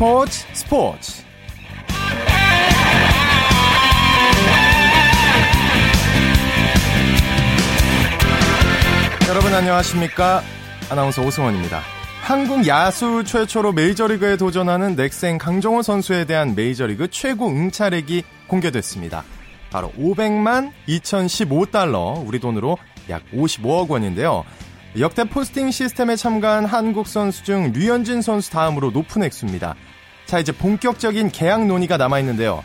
스포츠 0.00 0.46
스포츠. 0.54 1.22
여러분 9.28 9.52
안녕하십니까? 9.52 10.40
아나운서 10.90 11.20
오승원입니다. 11.20 11.82
한국 12.22 12.66
야수 12.66 13.24
최초로 13.24 13.72
메이저리그에 13.74 14.38
도전하는 14.38 14.96
넥센 14.96 15.36
강정호 15.36 15.82
선수에 15.82 16.24
대한 16.24 16.54
메이저리그 16.54 17.10
최고 17.10 17.48
응찰액이 17.48 18.22
공개됐습니다. 18.46 19.22
바로 19.70 19.92
500만 19.98 20.72
2015달러 20.88 22.26
우리 22.26 22.40
돈으로 22.40 22.78
약 23.10 23.22
55억 23.34 23.90
원인데요. 23.90 24.46
역대 24.98 25.24
포스팅 25.24 25.70
시스템에 25.70 26.16
참가한 26.16 26.64
한국 26.64 27.06
선수 27.06 27.44
중 27.44 27.70
류현진 27.72 28.22
선수 28.22 28.50
다음으로 28.50 28.92
높은 28.92 29.22
액수입니다. 29.22 29.76
자, 30.30 30.38
이제 30.38 30.52
본격적인 30.52 31.30
계약 31.30 31.66
논의가 31.66 31.96
남아있는데요. 31.96 32.62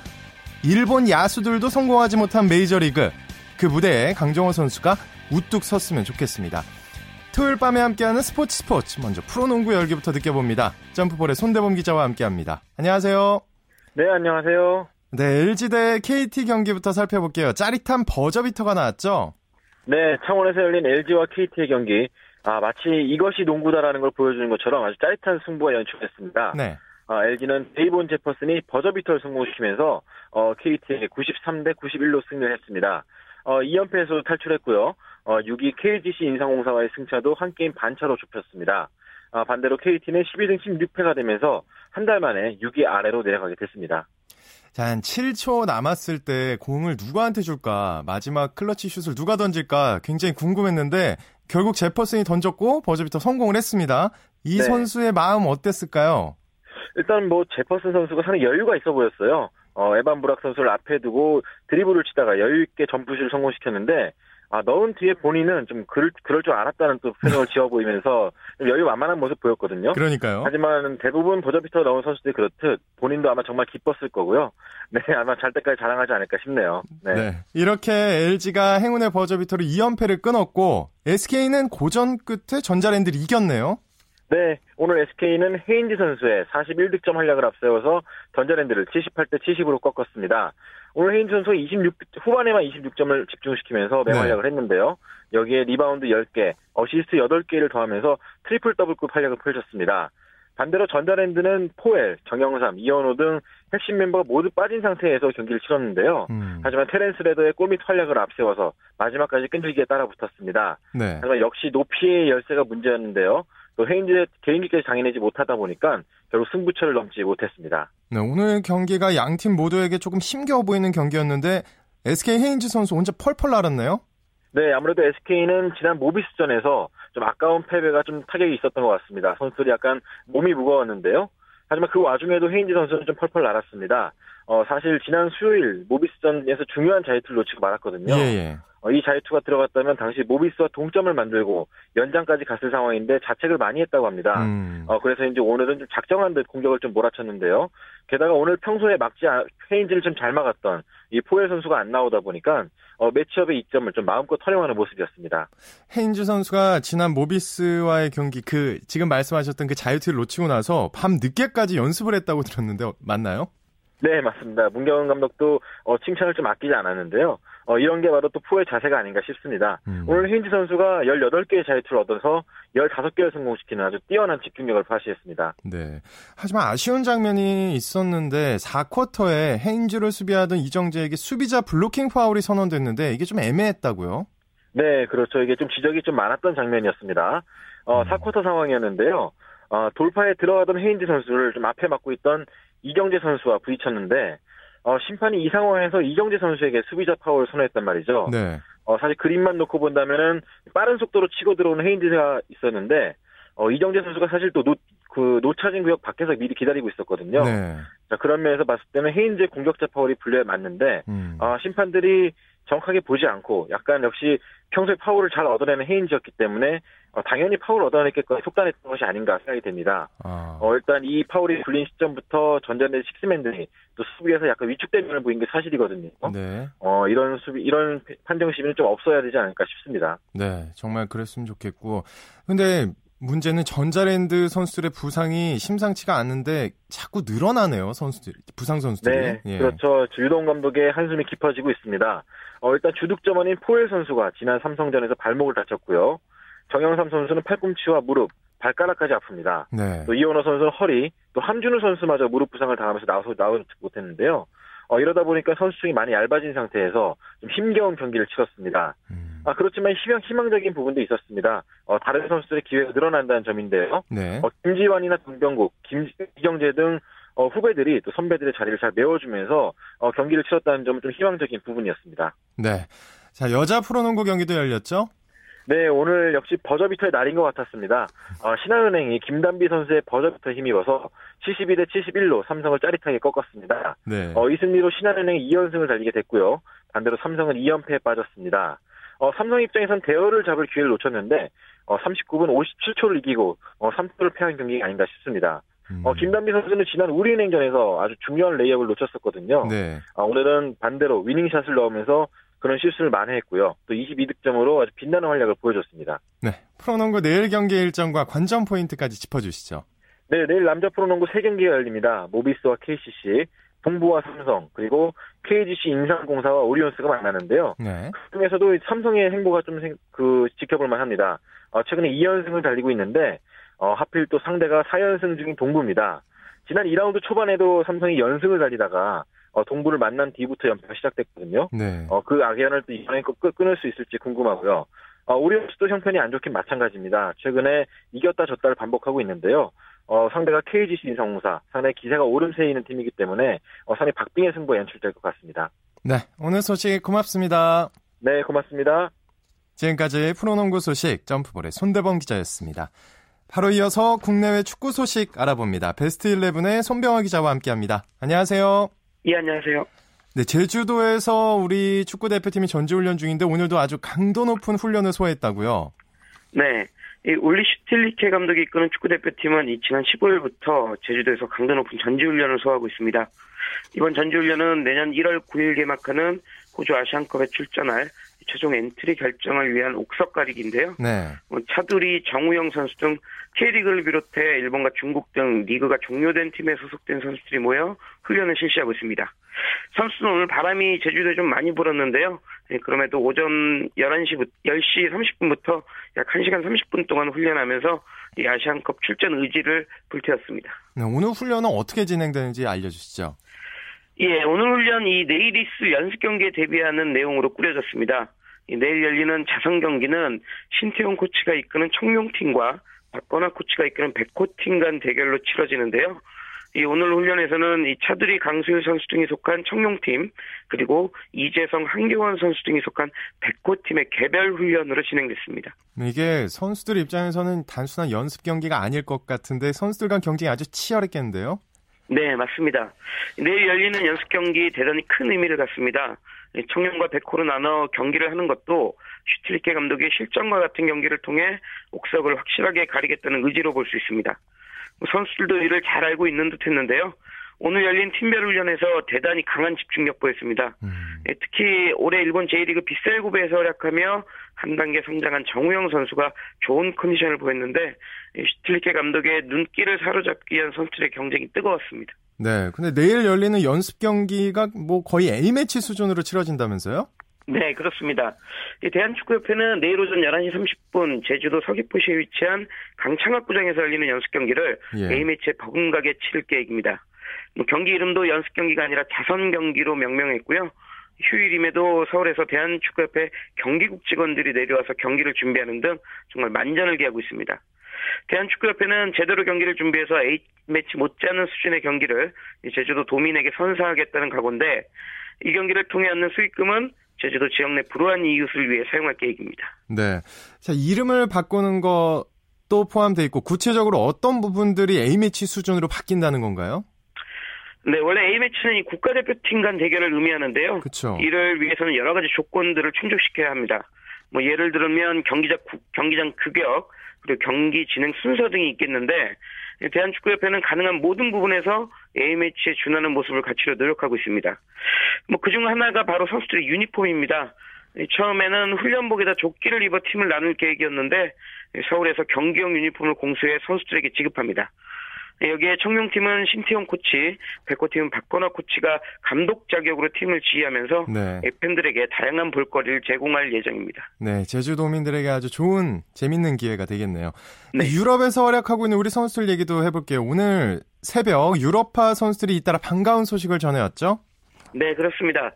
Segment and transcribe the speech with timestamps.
[0.63, 3.09] 일본 야수들도 성공하지 못한 메이저리그.
[3.57, 4.93] 그 무대에 강정호 선수가
[5.33, 6.61] 우뚝 섰으면 좋겠습니다.
[7.35, 9.01] 토요일 밤에 함께하는 스포츠 스포츠.
[9.01, 10.73] 먼저 프로농구 열기부터 느껴봅니다.
[10.93, 12.61] 점프볼의 손대범 기자와 함께합니다.
[12.77, 13.41] 안녕하세요.
[13.95, 14.87] 네, 안녕하세요.
[15.13, 17.53] 네, LG 대 KT 경기부터 살펴볼게요.
[17.53, 19.33] 짜릿한 버저비터가 나왔죠?
[19.85, 22.09] 네, 창원에서 열린 LG와 KT의 경기.
[22.43, 26.53] 아, 마치 이것이 농구다라는 걸 보여주는 것처럼 아주 짜릿한 승부가 연출됐습니다.
[26.55, 26.77] 네.
[27.07, 33.03] 아, LG는 데이본 제퍼슨이 버저비터를 성공시키면서 어, KT에게 93대 91로 승리를 했습니다.
[33.43, 34.95] 어, 2연패에서 탈출했고요.
[35.25, 38.89] 어, 6위 KGC 인삼공사와의 승차도 한 게임 반차로 좁혔습니다.
[39.31, 44.07] 아, 반대로 KT는 12승 16패가 되면서 한 달 만에 6위 아래로 내려가게 됐습니다.
[44.73, 48.03] 자, 한 7초 남았을 때 공을 누구한테 줄까?
[48.05, 50.01] 마지막 클러치 슛을 누가 던질까?
[50.03, 51.15] 굉장히 궁금했는데
[51.47, 54.09] 결국 제퍼슨이 던졌고 버저비터 성공을 했습니다.
[54.43, 54.63] 이 네.
[54.63, 56.35] 선수의 마음 어땠을까요?
[56.95, 59.49] 일단 뭐 제퍼슨 선수가 상당히 여유가 있어 보였어요.
[59.73, 64.13] 어, 에반 브락 선수를 앞에 두고 드리블을 치다가 여유 있게 점프슛을 성공시켰는데
[64.49, 69.19] 아, 넣은 뒤에 본인은 좀 그럴, 그럴 줄 알았다는 또 표정을 지어 보이면서 여유 만만한
[69.19, 69.93] 모습 보였거든요.
[69.93, 70.43] 그러니까요.
[70.45, 74.51] 하지만 대부분 버저비터 넣은 선수들이 그렇듯 본인도 아마 정말 기뻤을 거고요.
[74.91, 76.83] 네, 아마 잘 때까지 자랑하지 않을까 싶네요.
[77.03, 77.13] 네.
[77.13, 77.31] 네.
[77.53, 83.79] 이렇게 LG가 행운의 버저비터로 2연패를 끊었고 SK는 고전 끝에 전자랜드를 이겼네요.
[84.35, 88.01] 네, 오늘 SK는 헤인즈 선수의 41득점 활약을 앞세워서
[88.35, 90.51] 전자랜드를 78대 70으로 꺾었습니다.
[90.93, 94.49] 오늘 헤인즈 선수 26 후반에만 26점을 집중시키면서 맹활약을 네.
[94.49, 94.97] 했는데요.
[95.31, 100.11] 여기에 리바운드 10개, 어시스트 8개를 더하면서 트리플 더블급 활약을 펼쳤습니다.
[100.57, 103.39] 반대로 전자랜드는 포웰, 정영삼, 이현호 등
[103.73, 106.27] 핵심 멤버가 모두 빠진 상태에서 경기를 치렀는데요.
[106.29, 106.59] 음.
[106.61, 110.77] 하지만 테렌스 레더의 골밑 활약을 앞세워서 마지막까지 끈질기게 따라붙었습니다.
[110.93, 111.19] 네.
[111.21, 113.45] 하지만 역시 높이의 열세가 문제였는데요.
[113.77, 117.89] 또 헤인즈의 개인기까지 장해내지 못하다 보니까 결국 승부처를 넘지 못했습니다.
[118.11, 121.63] 네, 오늘 경기가 양 팀 모두에게 조금 힘겨워 보이는 경기였는데
[122.05, 123.99] SK 헤인즈 선수 혼자 펄펄 날았네요.
[124.53, 129.35] 네, 아무래도 SK는 지난 모비스전에서 좀 아까운 패배가 좀 타격이 있었던 것 같습니다.
[129.39, 131.29] 선수들이 약간 몸이 무거웠는데요.
[131.67, 134.13] 하지만 그 와중에도 헤인즈 선수는 좀 펄펄 날았습니다.
[134.47, 138.13] 어, 사실 지난 수요일 모비스전에서 중요한 자유투를 놓치고 말았거든요.
[138.13, 138.57] 예, 예.
[138.85, 144.43] 어, 이 자유투가 들어갔다면 당시 모비스와 동점을 만들고 연장까지 갔을 상황인데 자책을 많이 했다고 합니다.
[144.43, 144.85] 음.
[144.87, 147.69] 어, 그래서 이제 오늘은 좀 작정한 듯 공격을 좀 몰아쳤는데요.
[148.05, 149.25] 게다가 오늘 평소에 막지
[149.69, 152.65] 페인지를 좀 잘 막았던 이 포엘 선수가 안 나오다 보니까
[152.97, 155.49] 어, 매치업의 이점을 좀 마음껏 활용하는 모습이었습니다.
[155.97, 162.13] 헤인즈 선수가 지난 모비스와의 경기 그 지금 말씀하셨던 그 자유투를 놓치고 나서 밤 늦게까지 연습을
[162.13, 163.47] 했다고 들었는데 맞나요?
[164.01, 164.69] 네, 맞습니다.
[164.69, 167.39] 문경은 감독도 어, 칭찬을 좀 아끼지 않았는데요.
[167.67, 169.79] 어, 이런 게 바로 또 포의 자세가 아닌가 싶습니다.
[169.87, 170.05] 음.
[170.07, 172.43] 오늘 헤인지 선수가 18개의 자유투를 얻어서
[172.75, 175.55] 15개를 성공시키는 아주 뛰어난 집중력을 발휘했습니다.
[175.65, 176.01] 네.
[176.35, 184.27] 하지만 아쉬운 장면이 있었는데 4쿼터에 헤인즈를 수비하던 이정재에게 수비자 블로킹 파울이 선언됐는데 이게 좀 애매했다고요?
[184.73, 185.41] 네, 그렇죠.
[185.41, 187.41] 이게 좀 지적이 좀 많았던 장면이었습니다.
[187.85, 188.07] 어, 음.
[188.07, 189.31] 4쿼터 상황이었는데요.
[189.69, 192.45] 어, 돌파에 들어가던 헤인즈 선수를 좀 앞에 막고 있던
[192.83, 194.37] 이정재 선수와 부딪혔는데
[194.85, 198.29] 어, 심판이 이 상황에서 이정재 선수에게 수비자 파울을 선언했단 말이죠.
[198.31, 198.59] 네.
[198.85, 200.41] 어, 사실 그림만 놓고 본다면은
[200.75, 203.15] 빠른 속도로 치고 들어오는 헤인즈가 있었는데
[203.55, 204.75] 어, 이정재 선수가 사실 또 노,
[205.09, 207.43] 그 노차징 구역 밖에서 미리 기다리고 있었거든요.
[207.43, 207.77] 네.
[208.09, 211.37] 자, 그런 면에서 봤을 때는 헤인즈의 공격자 파울이 불려야 맞는데 음.
[211.39, 212.33] 어, 심판들이
[212.65, 214.39] 정확하게 보지 않고 약간 역시
[214.71, 216.81] 평소에 파울을 잘 얻어내는 헤인즈였기 때문에
[217.13, 220.09] 어, 당연히 파울을 얻어냈겠거니 속단했던 것이 아닌가 생각이 됩니다.
[220.23, 220.57] 아.
[220.61, 225.45] 어, 일단 이 파울이 불린 시점부터 전자랜드 식스맨들이 또 수비에서 약간 위축된 면을 보인 게
[225.49, 226.09] 사실이거든요.
[226.33, 226.67] 네.
[226.79, 230.17] 어, 이런 수비, 이런 판정 시비는 좀 없어야 되지 않을까 싶습니다.
[230.33, 232.03] 네, 정말 그랬으면 좋겠고.
[232.45, 232.87] 근데
[233.25, 239.15] 문제는 전자랜드 선수들의 부상이 심상치가 않은데 자꾸 늘어나네요, 선수들, 부상 선수들이.
[239.15, 239.57] 네, 예.
[239.57, 240.07] 그렇죠.
[240.19, 242.23] 유동 감독의 한숨이 깊어지고 있습니다.
[242.61, 246.19] 어, 일단 주득점원인 포엘 선수가 지난 삼성전에서 발목을 다쳤고요.
[246.71, 249.65] 정영삼 선수는 팔꿈치와 무릎, 발가락까지 아픕니다.
[249.71, 250.03] 네.
[250.05, 254.45] 또 이원호 선수는 허리, 또 함준우 선수마저 무릎 부상을 당하면서 나와서 나오지 못했는데요.
[254.87, 258.95] 어, 이러다 보니까 선수층이 많이 얇아진 상태에서 좀 힘겨운 경기를 치렀습니다.
[259.11, 259.34] 음.
[259.45, 261.63] 아, 그렇지만 희망, 희망적인 부분도 있었습니다.
[261.85, 264.01] 어, 다른 선수들의 기회가 늘어난다는 점인데요.
[264.09, 264.39] 네.
[264.43, 266.99] 어, 김지환이나 동병국, 김, 이경재 등
[267.35, 272.35] 어, 후배들이 또 선배들의 자리를 잘 메워주면서 어, 경기를 치렀다는 점은 좀 희망적인 부분이었습니다.
[272.57, 272.85] 네.
[273.33, 275.09] 자, 여자 프로농구 경기도 열렸죠?
[275.67, 278.07] 네, 오늘 역시 버저비터의 날인 것 같았습니다.
[278.43, 281.09] 어, 신한은행이 김단비 선수의 버저비터 힘입어서
[281.45, 283.97] 72대 71로 삼성을 짜릿하게 꺾었습니다.
[284.05, 284.31] 네.
[284.35, 286.61] 어, 이 승리로 신한은행이 2연승을 달리게 됐고요.
[286.93, 288.79] 반대로 삼성은 2연패에 빠졌습니다.
[289.25, 291.49] 어, 삼성 입장에선 대열을 잡을 기회를 놓쳤는데
[291.87, 295.61] 어, 39분 57초를 이기고 어, 3초를 패한 경기가 아닌가 싶습니다.
[295.91, 296.01] 음.
[296.03, 299.67] 어, 김단비 선수는 지난 우리은행전에서 아주 중요한 레이업을 놓쳤었거든요.
[299.69, 299.99] 네.
[300.15, 302.27] 어, 오늘은 반대로 위닝샷을 넣으면서
[302.59, 303.75] 그런 실수를 만회했고요.
[303.87, 306.19] 또 22득점으로 아주 빛나는 활약을 보여줬습니다.
[306.41, 306.51] 네.
[306.79, 309.83] 프로농구 내일 경기 일정과 관전 포인트까지 짚어주시죠.
[310.29, 312.27] 네, 내일 남자 프로농구 3경기가 열립니다.
[312.31, 313.45] 모비스와 KCC,
[313.85, 317.75] 동부와 삼성, 그리고 KGC 인삼공사와 오리온스가 만나는데요.
[317.77, 318.09] 네.
[318.11, 319.79] 그 중에서도 삼성의 행보가 좀
[320.11, 321.39] 그 지켜볼 만합니다.
[321.71, 323.39] 어, 최근에 2연승을 달리고 있는데
[323.77, 326.21] 어, 하필 또 상대가 4연승 중인 동부입니다.
[326.67, 331.69] 지난 2라운드 초반에도 삼성이 연승을 달리다가 어, 동부를 만난 뒤부터 연패가 시작됐거든요.
[331.71, 332.07] 네.
[332.09, 334.85] 어, 그 악연을 또 이번에 끊, 끊을 수 있을지 궁금하고요.
[335.27, 337.33] 어, 오리온스도 형편이 안 좋긴 마찬가지입니다.
[337.37, 339.71] 최근에 이겼다 졌다를 반복하고 있는데요.
[340.07, 345.13] 어, 상대가 KGC 인성무사, 상당히 기세가 오름세에 있는 팀이기 때문에 어, 상당히 박빙의 승부가 연출될
[345.13, 345.69] 것 같습니다.
[346.03, 347.89] 네, 오늘 소식 고맙습니다.
[348.19, 349.09] 네, 고맙습니다.
[349.75, 352.91] 지금까지 프로농구 소식 점프볼의 손대범 기자였습니다.
[353.47, 355.93] 바로 이어서 국내외 축구 소식 알아봅니다.
[355.93, 358.03] 베스트 11의 손병화 기자와 함께합니다.
[358.19, 358.89] 안녕하세요.
[359.25, 359.85] 예, 안녕하세요.
[360.35, 365.93] 네, 제주도에서 우리 축구 대표팀이 전지훈련 중인데 오늘도 아주 강도 높은 훈련을 소화했다고요?
[366.53, 366.85] 네.
[367.27, 373.27] 이 올리 슈틸리케 감독이 이끄는 축구 대표팀은 지난 15일부터 제주도에서 강도 높은 전지훈련을 소화하고 있습니다.
[373.95, 376.39] 이번 전지훈련은 내년 1월 9일 개막하는
[376.77, 378.09] 호주 아시안컵에 출전할
[378.47, 380.95] 최종 엔트리 결정을 위한 옥석 가리기인데요.
[380.99, 381.29] 네.
[381.49, 383.17] 뭐 차두리, 정우영 선수 등
[383.55, 389.33] K리그를 비롯해 일본과 중국 등 리그가 종료된 팀에 소속된 선수들이 모여 훈련을 실시하고 있습니다.
[389.95, 392.39] 선수는 오늘 바람이 제주도에 좀 많이 불었는데요.
[392.69, 395.83] 네, 그럼에도 오전 11시, 10시 30분부터
[396.17, 398.03] 약 1시간 30분 동안 훈련하면서
[398.37, 400.69] 이 아시안컵 출전 의지를 불태웠습니다.
[400.95, 403.35] 네, 오늘 훈련은 어떻게 진행되는지 알려주시죠.
[404.19, 408.31] 예, 오늘 훈련 이 네이리스 연습 경기에 대비하는 내용으로 꾸려졌습니다.
[408.67, 410.39] 내일 열리는 자선 경기는
[410.79, 412.79] 신태용 코치가 이끄는 청룡팀과
[413.11, 416.19] 박건아 코치가 이끄는 백호팀 간 대결로 치러지는데요.
[416.75, 420.29] 이 오늘 훈련에서는 이 차두리 강수일 선수 등이 속한 청룡팀
[420.67, 425.73] 그리고 이재성 한교원 선수 등이 속한 백호팀의 개별 훈련으로 진행됐습니다.
[426.01, 431.59] 이게 선수들 입장에서는 단순한 연습 경기가 아닐 것 같은데 선수들 간 경쟁이 아주 치열했겠는데요?
[432.09, 432.93] 네, 맞습니다.
[433.37, 436.17] 내일 열리는 연습 경기 대단히 큰 의미를 갖습니다.
[436.73, 438.93] 청년과 백호로 나눠 경기를 하는 것도
[439.27, 441.59] 슈틸리케 감독의 실전과 같은 경기를 통해
[441.91, 444.37] 옥석을 확실하게 가리겠다는 의지로 볼 수 있습니다.
[444.99, 447.13] 뭐 선수들도 이를 잘 알고 있는 듯 했는데요.
[447.59, 450.75] 오늘 열린 팀별 훈련에서 대단히 강한 집중력 보였습니다.
[450.83, 450.91] 음.
[451.29, 454.23] 예, 특히 올해 일본 J리그 빗셀구배에서 활약하며
[454.55, 456.31] 한 단계 성장한 정우영 선수가
[456.61, 457.95] 좋은 컨디션을 보였는데
[458.35, 462.13] 슈틸리케 감독의 눈길을 사로잡기 위한 선수들의 경쟁이 뜨거웠습니다.
[462.37, 467.07] 네, 근데 내일 열리는 연습 경기가 뭐 거의 A매치 수준으로 치러진다면서요?
[467.47, 468.35] 네, 그렇습니다.
[468.91, 475.13] 대한축구협회는 내일 오전 11시 30분 제주도 서귀포시에 위치한 강창학구장에서 열리는 연습 경기를 예.
[475.13, 477.03] A매치에 버금가게 치를 계획입니다.
[477.55, 480.71] 뭐 경기 이름도 연습 경기가 아니라 자선 경기로 명명했고요.
[481.21, 485.97] 휴일임에도 서울에서 대한축구협회 경기국 직원들이 내려와서 경기를 준비하는 등
[486.33, 487.61] 정말 만전을 기하고 있습니다.
[488.27, 492.33] 대한축구협회는 제대로 경기를 준비해서 A매치 못지않은 수준의 경기를
[492.73, 494.83] 제주도 도민에게 선사하겠다는 각오인데
[495.45, 499.77] 이 경기를 통해 얻는 수익금은 제주도 지역 내 불우한 이웃을 위해 사용할 계획입니다.
[499.89, 500.21] 네.
[500.59, 506.83] 자, 이름을 바꾸는 것도 포함되어 있고 구체적으로 어떤 부분들이 A매치 수준으로 바뀐다는 건가요?
[507.85, 510.79] 네, 원래 A매치는 이 국가대표팀 간 대결을 의미하는데요.
[510.79, 511.17] 그쵸.
[511.21, 513.87] 이를 위해서는 여러 가지 조건들을 충족시켜야 합니다.
[514.31, 515.57] 뭐 예를 들면 경기장
[515.93, 516.89] 경기장 규격
[517.21, 519.13] 그리고 경기 진행 순서 등이 있겠는데
[519.91, 524.59] 대한축구협회는 가능한 모든 부분에서 A매치에 준하는 모습을 갖추려 노력하고 있습니다.
[525.29, 527.53] 뭐 그중 하나가 바로 선수들의 유니폼입니다.
[528.11, 531.33] 처음에는 훈련복에다 조끼를 입어 팀을 나눌 계획이었는데
[531.89, 534.71] 서울에서 경기용 유니폼을 공수해 선수들에게 지급합니다.
[535.41, 541.41] 네, 여기에 청룡팀은 신태용 코치, 백호팀은 박건화 코치가 감독 자격으로 팀을 지휘하면서 네.
[541.59, 544.09] 팬들에게 다양한 볼거리를 제공할 예정입니다.
[544.19, 547.31] 네, 제주도민들에게 아주 좋은 재밌는 기회가 되겠네요.
[547.73, 547.85] 네.
[547.85, 550.23] 유럽에서 활약하고 있는 우리 선수들 얘기도 해볼게요.
[550.23, 554.19] 오늘 새벽 유럽파 선수들이 잇따라 반가운 소식을 전해왔죠?
[554.73, 555.53] 네, 그렇습니다.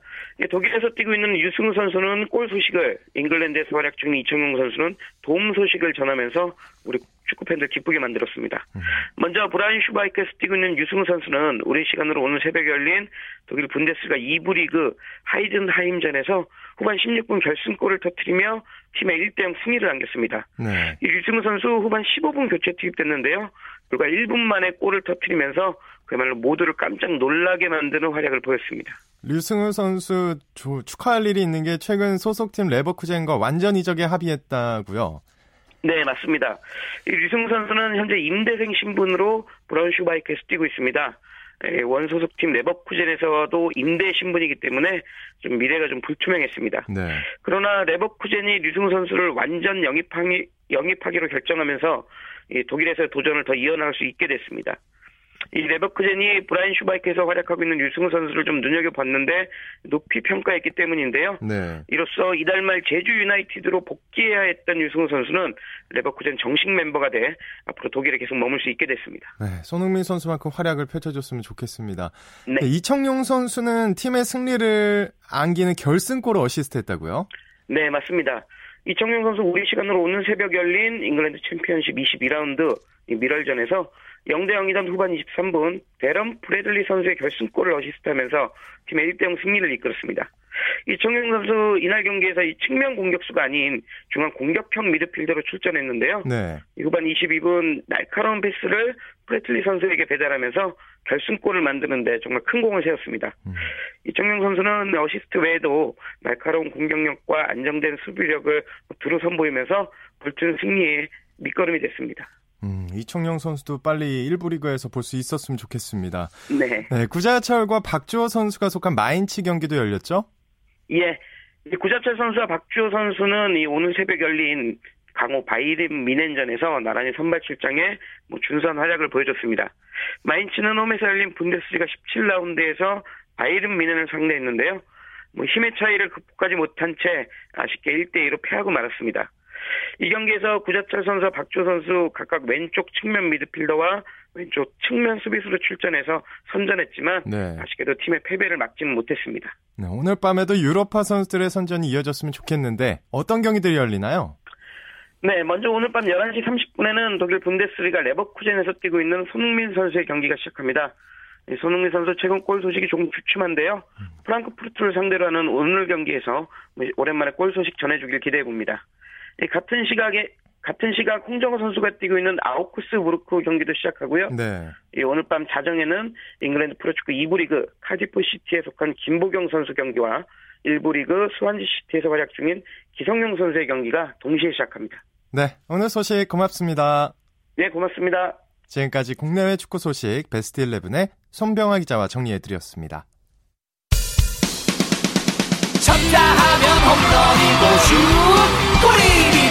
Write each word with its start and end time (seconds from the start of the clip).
독일에서 0.49 0.89
뛰고 0.95 1.13
있는 1.13 1.37
유승우 1.37 1.73
선수는 1.73 2.27
골 2.29 2.47
소식을, 2.47 2.97
잉글랜드에서 3.15 3.75
활약 3.75 3.97
중인 3.97 4.21
이청용 4.21 4.55
선수는 4.55 4.95
도움 5.21 5.53
소식을 5.53 5.93
전하면서 5.93 6.55
우리 6.85 6.99
축구 7.29 7.45
팬들 7.45 7.67
기쁘게 7.69 7.99
만들었습니다. 7.99 8.65
음. 8.75 8.81
먼저 9.15 9.47
브라인 9.49 9.81
슈바이크에서 9.85 10.29
뛰고 10.39 10.55
있는 10.55 10.77
유승우 10.77 11.05
선수는 11.05 11.61
우리 11.65 11.85
시간으로 11.85 12.21
오늘 12.21 12.39
새벽에 12.41 12.67
열린 12.67 13.07
독일 13.47 13.67
분데스가 13.67 14.15
2부 14.15 14.53
리그 14.55 14.93
하이든하임전에서 15.23 16.45
후반 16.77 16.97
16분 16.97 17.43
결승골을 17.43 17.99
터뜨리며 17.99 18.63
팀의 18.99 19.17
1대0 19.17 19.55
승리를 19.63 19.87
안겼습니다. 19.89 20.47
네. 20.57 20.97
유승우 21.01 21.41
선수 21.43 21.67
후반 21.67 22.03
15분 22.03 22.49
교체 22.49 22.73
투입됐는데요. 22.79 23.49
불과 23.89 24.05
1분 24.05 24.37
만에 24.37 24.71
골을 24.71 25.01
터뜨리면서 25.03 25.75
그야말로 26.05 26.35
모두를 26.35 26.73
깜짝 26.73 27.11
놀라게 27.17 27.69
만드는 27.69 28.11
활약을 28.11 28.41
보였습니다. 28.41 28.97
류승우 29.21 29.71
선수 29.71 30.35
축하할 30.85 31.25
일이 31.27 31.41
있는 31.41 31.63
게 31.63 31.77
최근 31.77 32.17
소속팀 32.17 32.67
레버쿠젠과 32.67 33.37
완전 33.37 33.75
이적에 33.75 34.05
합의했다고요? 34.05 35.21
네, 35.81 36.03
맞습니다. 36.03 36.57
류승우 37.05 37.47
선수는 37.49 37.95
현재 37.95 38.17
임대생 38.17 38.73
신분으로 38.73 39.47
브라운슈바이크에서 39.67 40.41
뛰고 40.47 40.65
있습니다. 40.65 41.17
원 41.85 42.07
소속팀 42.07 42.53
레버쿠젠에서도 42.53 43.71
임대 43.75 44.11
신분이기 44.13 44.55
때문에 44.61 45.01
좀 45.39 45.57
미래가 45.57 45.87
좀 45.89 45.99
불투명했습니다. 46.01 46.85
네. 46.89 47.01
그러나 47.41 47.83
레버쿠젠이 47.83 48.59
류승우 48.59 48.89
선수를 48.89 49.29
완전 49.29 49.83
영입하기, 49.83 50.47
영입하기로 50.71 51.27
결정하면서 51.27 52.07
독일에서 52.67 53.07
도전을 53.07 53.43
더 53.43 53.53
이어나갈 53.53 53.93
수 53.93 54.05
있게 54.05 54.27
됐습니다. 54.27 54.77
이 55.53 55.61
레버쿠젠이 55.61 56.45
브라운슈바이크에서 56.47 57.25
활약하고 57.25 57.63
있는 57.63 57.79
류승우 57.79 58.09
선수를 58.11 58.45
좀 58.45 58.61
눈여겨봤는데 58.61 59.49
높이 59.83 60.21
평가했기 60.21 60.71
때문인데요. 60.71 61.39
네. 61.41 61.81
이로써 61.87 62.35
이달 62.35 62.61
말 62.61 62.81
제주 62.87 63.11
유나이티드로 63.11 63.83
복귀해야 63.83 64.41
했던 64.41 64.79
류승우 64.79 65.07
선수는 65.09 65.55
레버쿠젠 65.89 66.37
정식 66.39 66.69
멤버가 66.69 67.09
돼 67.09 67.35
앞으로 67.65 67.89
독일에 67.89 68.17
계속 68.17 68.35
머물 68.35 68.59
수 68.59 68.69
있게 68.69 68.85
됐습니다. 68.85 69.27
네, 69.39 69.47
손흥민 69.63 70.03
선수만큼 70.03 70.51
활약을 70.53 70.85
펼쳐줬으면 70.85 71.41
좋겠습니다. 71.41 72.11
네. 72.47 72.57
네, 72.61 72.67
이청용 72.67 73.23
선수는 73.23 73.95
팀의 73.95 74.25
승리를 74.25 75.09
안기는 75.31 75.73
결승골을 75.73 76.41
어시스트했다고요? 76.41 77.27
네, 77.69 77.89
맞습니다. 77.89 78.45
이청용 78.85 79.23
선수 79.23 79.41
우리 79.41 79.65
시간으로 79.67 80.01
오늘 80.03 80.23
새벽 80.25 80.53
열린 80.53 81.03
잉글랜드 81.03 81.39
챔피언십 81.49 81.95
22라운드 81.95 82.79
밀월전에서 83.07 83.89
0대 84.27 84.51
0이던 84.51 84.87
후반 84.89 85.11
23분 85.11 85.81
대런 85.99 86.39
프래틀리 86.41 86.83
선수의 86.85 87.15
결승골을 87.15 87.73
어시스트하면서 87.73 88.53
팀의 88.87 89.13
1대 89.13 89.23
0 89.23 89.37
승리를 89.41 89.71
이끌었습니다. 89.73 90.29
이청용 90.87 91.29
선수 91.29 91.79
이날 91.81 92.03
경기에서 92.03 92.43
이 92.43 92.55
측면 92.65 92.95
공격수가 92.95 93.43
아닌 93.43 93.81
중앙 94.09 94.31
공격형 94.31 94.91
미드필더로 94.91 95.41
출전했는데요. 95.43 96.23
네. 96.25 96.59
후반 96.81 97.05
22분 97.05 97.83
날카로운 97.87 98.41
패스를 98.41 98.95
프래틀리 99.27 99.63
선수에게 99.63 100.05
배달하면서 100.05 100.75
결승골을 101.05 101.61
만드는데 101.61 102.19
정말 102.21 102.41
큰 102.43 102.61
공을 102.61 102.83
세웠습니다. 102.83 103.33
음. 103.47 103.53
이청용 104.05 104.41
선수는 104.41 104.97
어시스트 104.97 105.37
외에도 105.37 105.95
날카로운 106.21 106.71
공격력과 106.71 107.51
안정된 107.51 107.97
수비력을 108.03 108.63
두루 108.99 109.19
선보이면서 109.19 109.91
볼튼 110.19 110.57
승리에 110.59 111.07
밑거름이 111.37 111.79
됐습니다. 111.79 112.27
음, 112.63 112.87
이청용 112.93 113.39
선수도 113.39 113.81
빨리 113.81 114.29
1부 114.29 114.49
리그에서 114.51 114.89
볼 114.89 115.03
수 115.03 115.15
있었으면 115.15 115.57
좋겠습니다. 115.57 116.27
네. 116.59 116.87
네. 116.89 117.05
구자철과 117.07 117.79
박주호 117.79 118.27
선수가 118.27 118.69
속한 118.69 118.95
마인츠 118.95 119.41
경기도 119.43 119.77
열렸죠? 119.77 120.25
예. 120.91 121.17
구자철 121.79 122.17
선수와 122.17 122.47
박주호 122.47 122.89
선수는 122.89 123.57
이 123.57 123.65
오늘 123.65 123.93
새벽 123.95 124.19
열린 124.19 124.77
강호 125.13 125.45
바이린 125.45 126.03
미넨전에서 126.05 126.79
나란히 126.81 127.11
선발 127.15 127.41
출장에 127.41 127.97
뭐 128.29 128.39
준선 128.47 128.77
활약을 128.77 129.09
보여줬습니다. 129.09 129.73
마인츠는 130.23 130.77
홈에서 130.77 131.05
열린 131.07 131.33
분데스리가 131.35 131.85
17라운드에서 131.85 133.03
바이른 133.37 133.77
미넨을 133.77 134.07
상대했는데요. 134.11 134.81
뭐 135.33 135.45
힘의 135.45 135.71
차이를 135.77 136.09
극복하지 136.09 136.55
못한 136.55 136.95
채 137.01 137.27
아쉽게 137.53 137.91
1대2로 138.05 138.41
패하고 138.41 138.71
말았습니다. 138.71 139.31
이 139.99 140.09
경기에서 140.09 140.59
구자철 140.59 141.03
선수와 141.03 141.31
박조 141.31 141.63
선수 141.63 142.09
각각 142.13 142.43
왼쪽 142.45 142.87
측면 142.99 143.29
미드필더와 143.29 144.03
왼쪽 144.35 144.73
측면 144.87 145.19
수비수로 145.19 145.57
출전해서 145.59 146.21
선전했지만 146.51 147.23
네. 147.25 147.57
아쉽게도 147.59 147.95
팀의 148.03 148.21
패배를 148.23 148.57
막지는 148.57 148.93
못했습니다. 148.93 149.53
네, 149.77 149.87
오늘 149.89 150.15
밤에도 150.21 150.55
유로파 150.55 151.03
선수들의 151.03 151.49
선전이 151.49 151.87
이어졌으면 151.87 152.31
좋겠는데 152.31 152.99
어떤 153.11 153.41
경기들이 153.41 153.75
열리나요? 153.75 154.35
네, 155.21 155.43
먼저 155.43 155.69
오늘 155.69 155.91
밤 155.91 156.05
11시 156.05 156.45
30분에는 156.45 157.19
독일 157.19 157.39
분데스리가 157.39 158.01
레버쿠젠에서 158.01 158.73
뛰고 158.81 159.01
있는 159.01 159.25
손흥민 159.31 159.73
선수의 159.73 160.05
경기가 160.05 160.35
시작합니다. 160.37 160.93
손흥민 161.61 161.91
선수 161.91 162.15
최근 162.19 162.41
골 162.41 162.61
소식이 162.61 162.87
조금 162.87 163.09
주춤한데요. 163.11 163.83
음. 163.99 164.05
프랑크푸르트를 164.23 164.93
상대로 164.93 165.25
하는 165.25 165.49
오늘 165.49 165.87
경기에서 165.87 166.47
오랜만에 166.95 167.31
골 167.31 167.51
소식 167.53 167.77
전해주길 167.79 168.19
기대해 168.19 168.43
봅니다. 168.43 168.85
같은 169.47 169.85
시각에 169.85 170.27
같은 170.61 170.91
시각 170.93 171.25
홍정호 171.27 171.57
선수가 171.57 171.97
뛰고 171.99 172.17
있는 172.17 172.37
아우크스부르크 172.41 173.41
경기도 173.43 173.73
시작하고요. 173.73 174.29
네. 174.31 174.69
오늘 175.05 175.23
밤 175.23 175.47
자정에는 175.47 176.13
잉글랜드 176.41 176.75
프로축구 176.79 177.13
2부 177.13 177.37
리그 177.37 177.65
카디프 177.81 178.21
시티에 178.21 178.61
속한 178.63 178.93
김보경 179.05 179.47
선수 179.49 179.73
경기와 179.73 180.25
1부 180.65 180.93
리그 180.93 181.29
스완지 181.37 181.65
시티에서 181.65 182.09
활약 182.09 182.29
중인 182.33 182.61
기성용 182.97 183.37
선수의 183.37 183.67
경기가 183.67 184.13
동시에 184.19 184.51
시작합니다. 184.51 185.01
네, 185.31 185.55
오늘 185.69 185.87
소식 185.87 186.27
고맙습니다. 186.27 187.13
네, 187.55 187.69
고맙습니다. 187.69 188.37
지금까지 188.67 189.15
국내외 189.15 189.55
축구 189.55 189.77
소식 189.77 190.29
베스트 190.29 190.61
11의 190.65 191.09
손병아 191.31 191.79
기자와 191.79 192.07
정리해드렸습니다. 192.07 193.05
쳤다 195.79 196.19
하면 196.19 196.77
홈런이고 196.83 197.63
슛 197.87 197.95
골이 198.83 199.08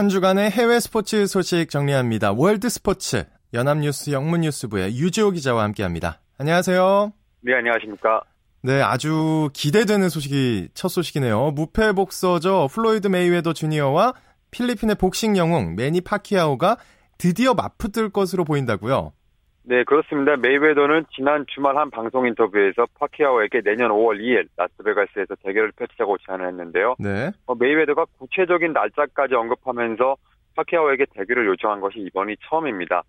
한 0.00 0.08
주간의 0.08 0.50
해외 0.50 0.80
스포츠 0.80 1.26
소식 1.26 1.68
정리합니다. 1.68 2.32
월드 2.32 2.70
스포츠 2.70 3.26
연합뉴스 3.52 4.12
영문뉴스부의 4.12 4.96
유지호 4.96 5.32
기자와 5.32 5.62
함께합니다. 5.64 6.22
안녕하세요. 6.38 7.12
네, 7.42 7.54
안녕하십니까. 7.54 8.22
네, 8.62 8.80
아주 8.80 9.50
기대되는 9.52 10.08
소식이 10.08 10.70
첫 10.72 10.88
소식이네요. 10.88 11.50
무패 11.50 11.92
복서죠. 11.92 12.68
플로이드 12.72 13.08
메이웨더 13.08 13.52
주니어와 13.52 14.14
필리핀의 14.52 14.94
복싱 14.94 15.36
영웅 15.36 15.76
매니 15.76 16.00
파퀴아오가 16.00 16.78
드디어 17.18 17.52
맞붙을 17.52 18.08
것으로 18.08 18.46
보인다고요. 18.46 19.12
네, 19.62 19.84
그렇습니다. 19.84 20.36
메이웨더는 20.36 21.04
지난 21.14 21.44
주말 21.48 21.76
한 21.76 21.90
방송 21.90 22.26
인터뷰에서 22.26 22.86
파퀴아오에게 22.98 23.60
내년 23.60 23.90
5월 23.90 24.18
2일 24.18 24.48
라스베가스에서 24.56 25.34
대결을 25.44 25.72
펼치자고 25.76 26.16
제안을 26.26 26.48
했는데요. 26.48 26.96
네. 26.98 27.30
어, 27.46 27.54
메이웨더가 27.54 28.06
구체적인 28.18 28.72
날짜까지 28.72 29.34
언급하면서 29.34 30.16
파키아오에게 30.56 31.06
대결을 31.14 31.46
요청한 31.46 31.80
것이 31.80 31.98
이번이 31.98 32.36
처음입니다. 32.48 33.02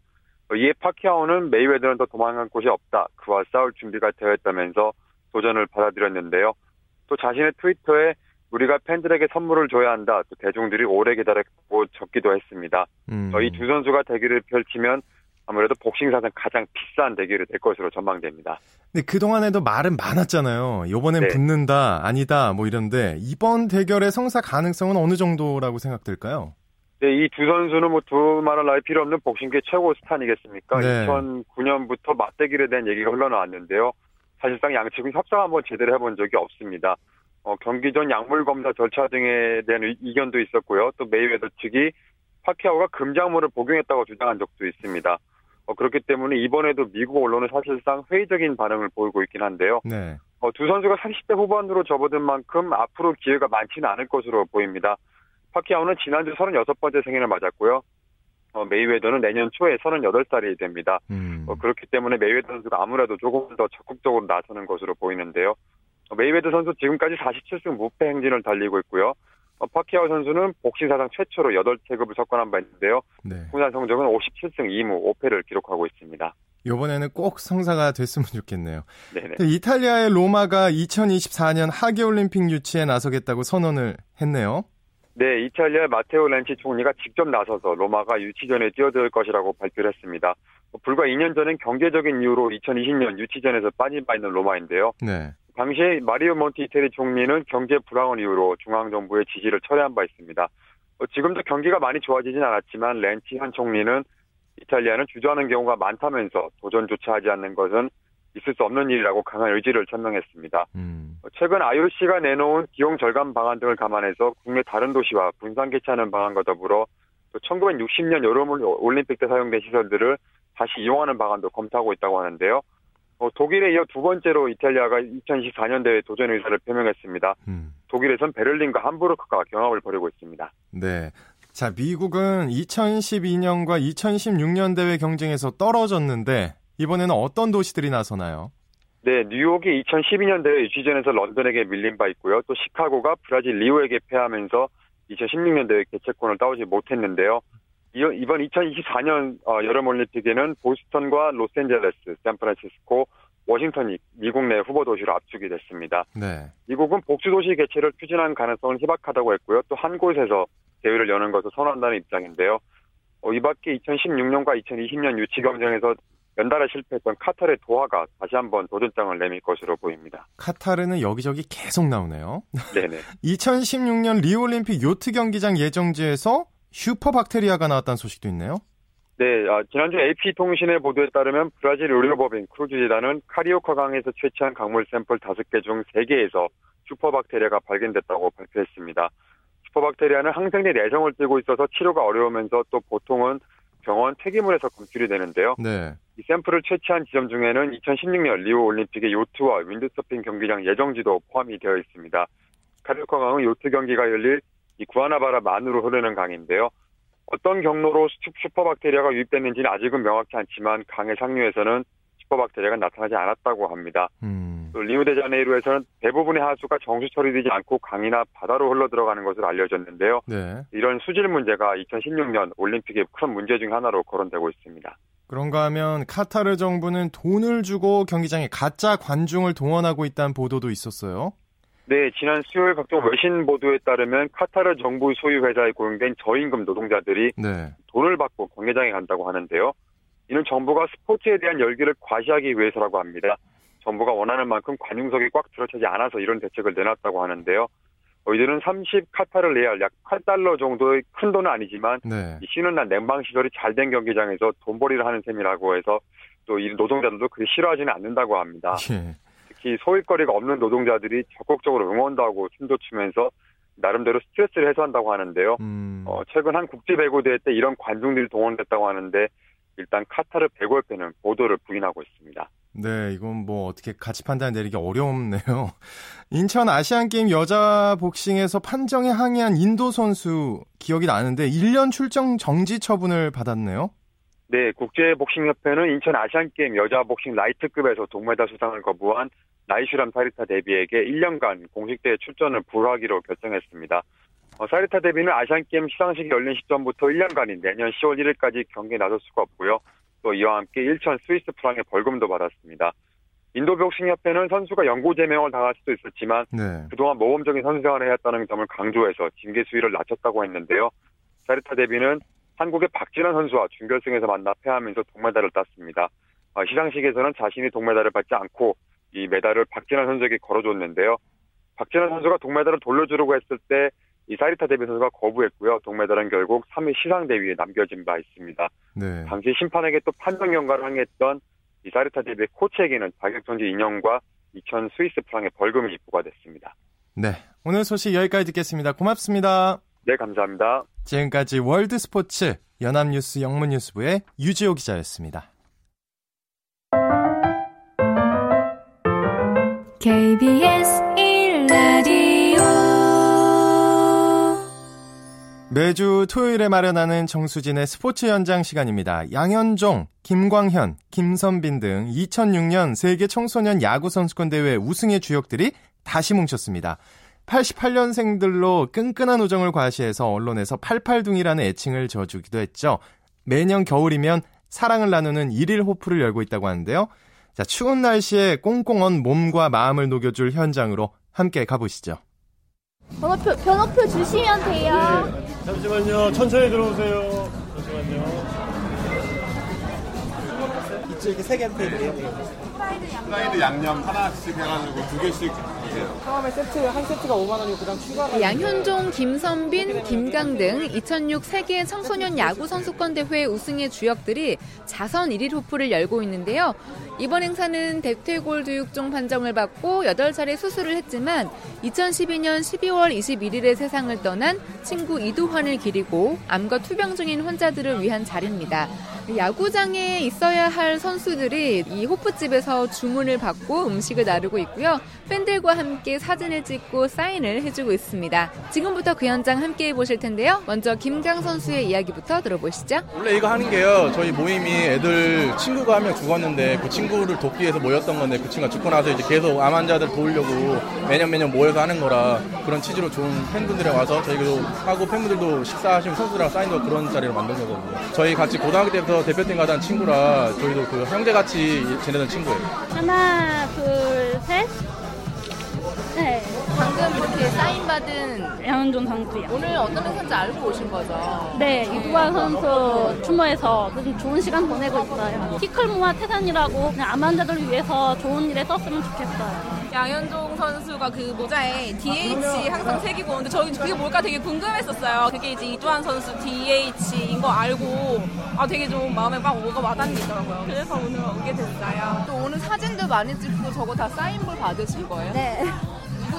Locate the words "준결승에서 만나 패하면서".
313.71-315.03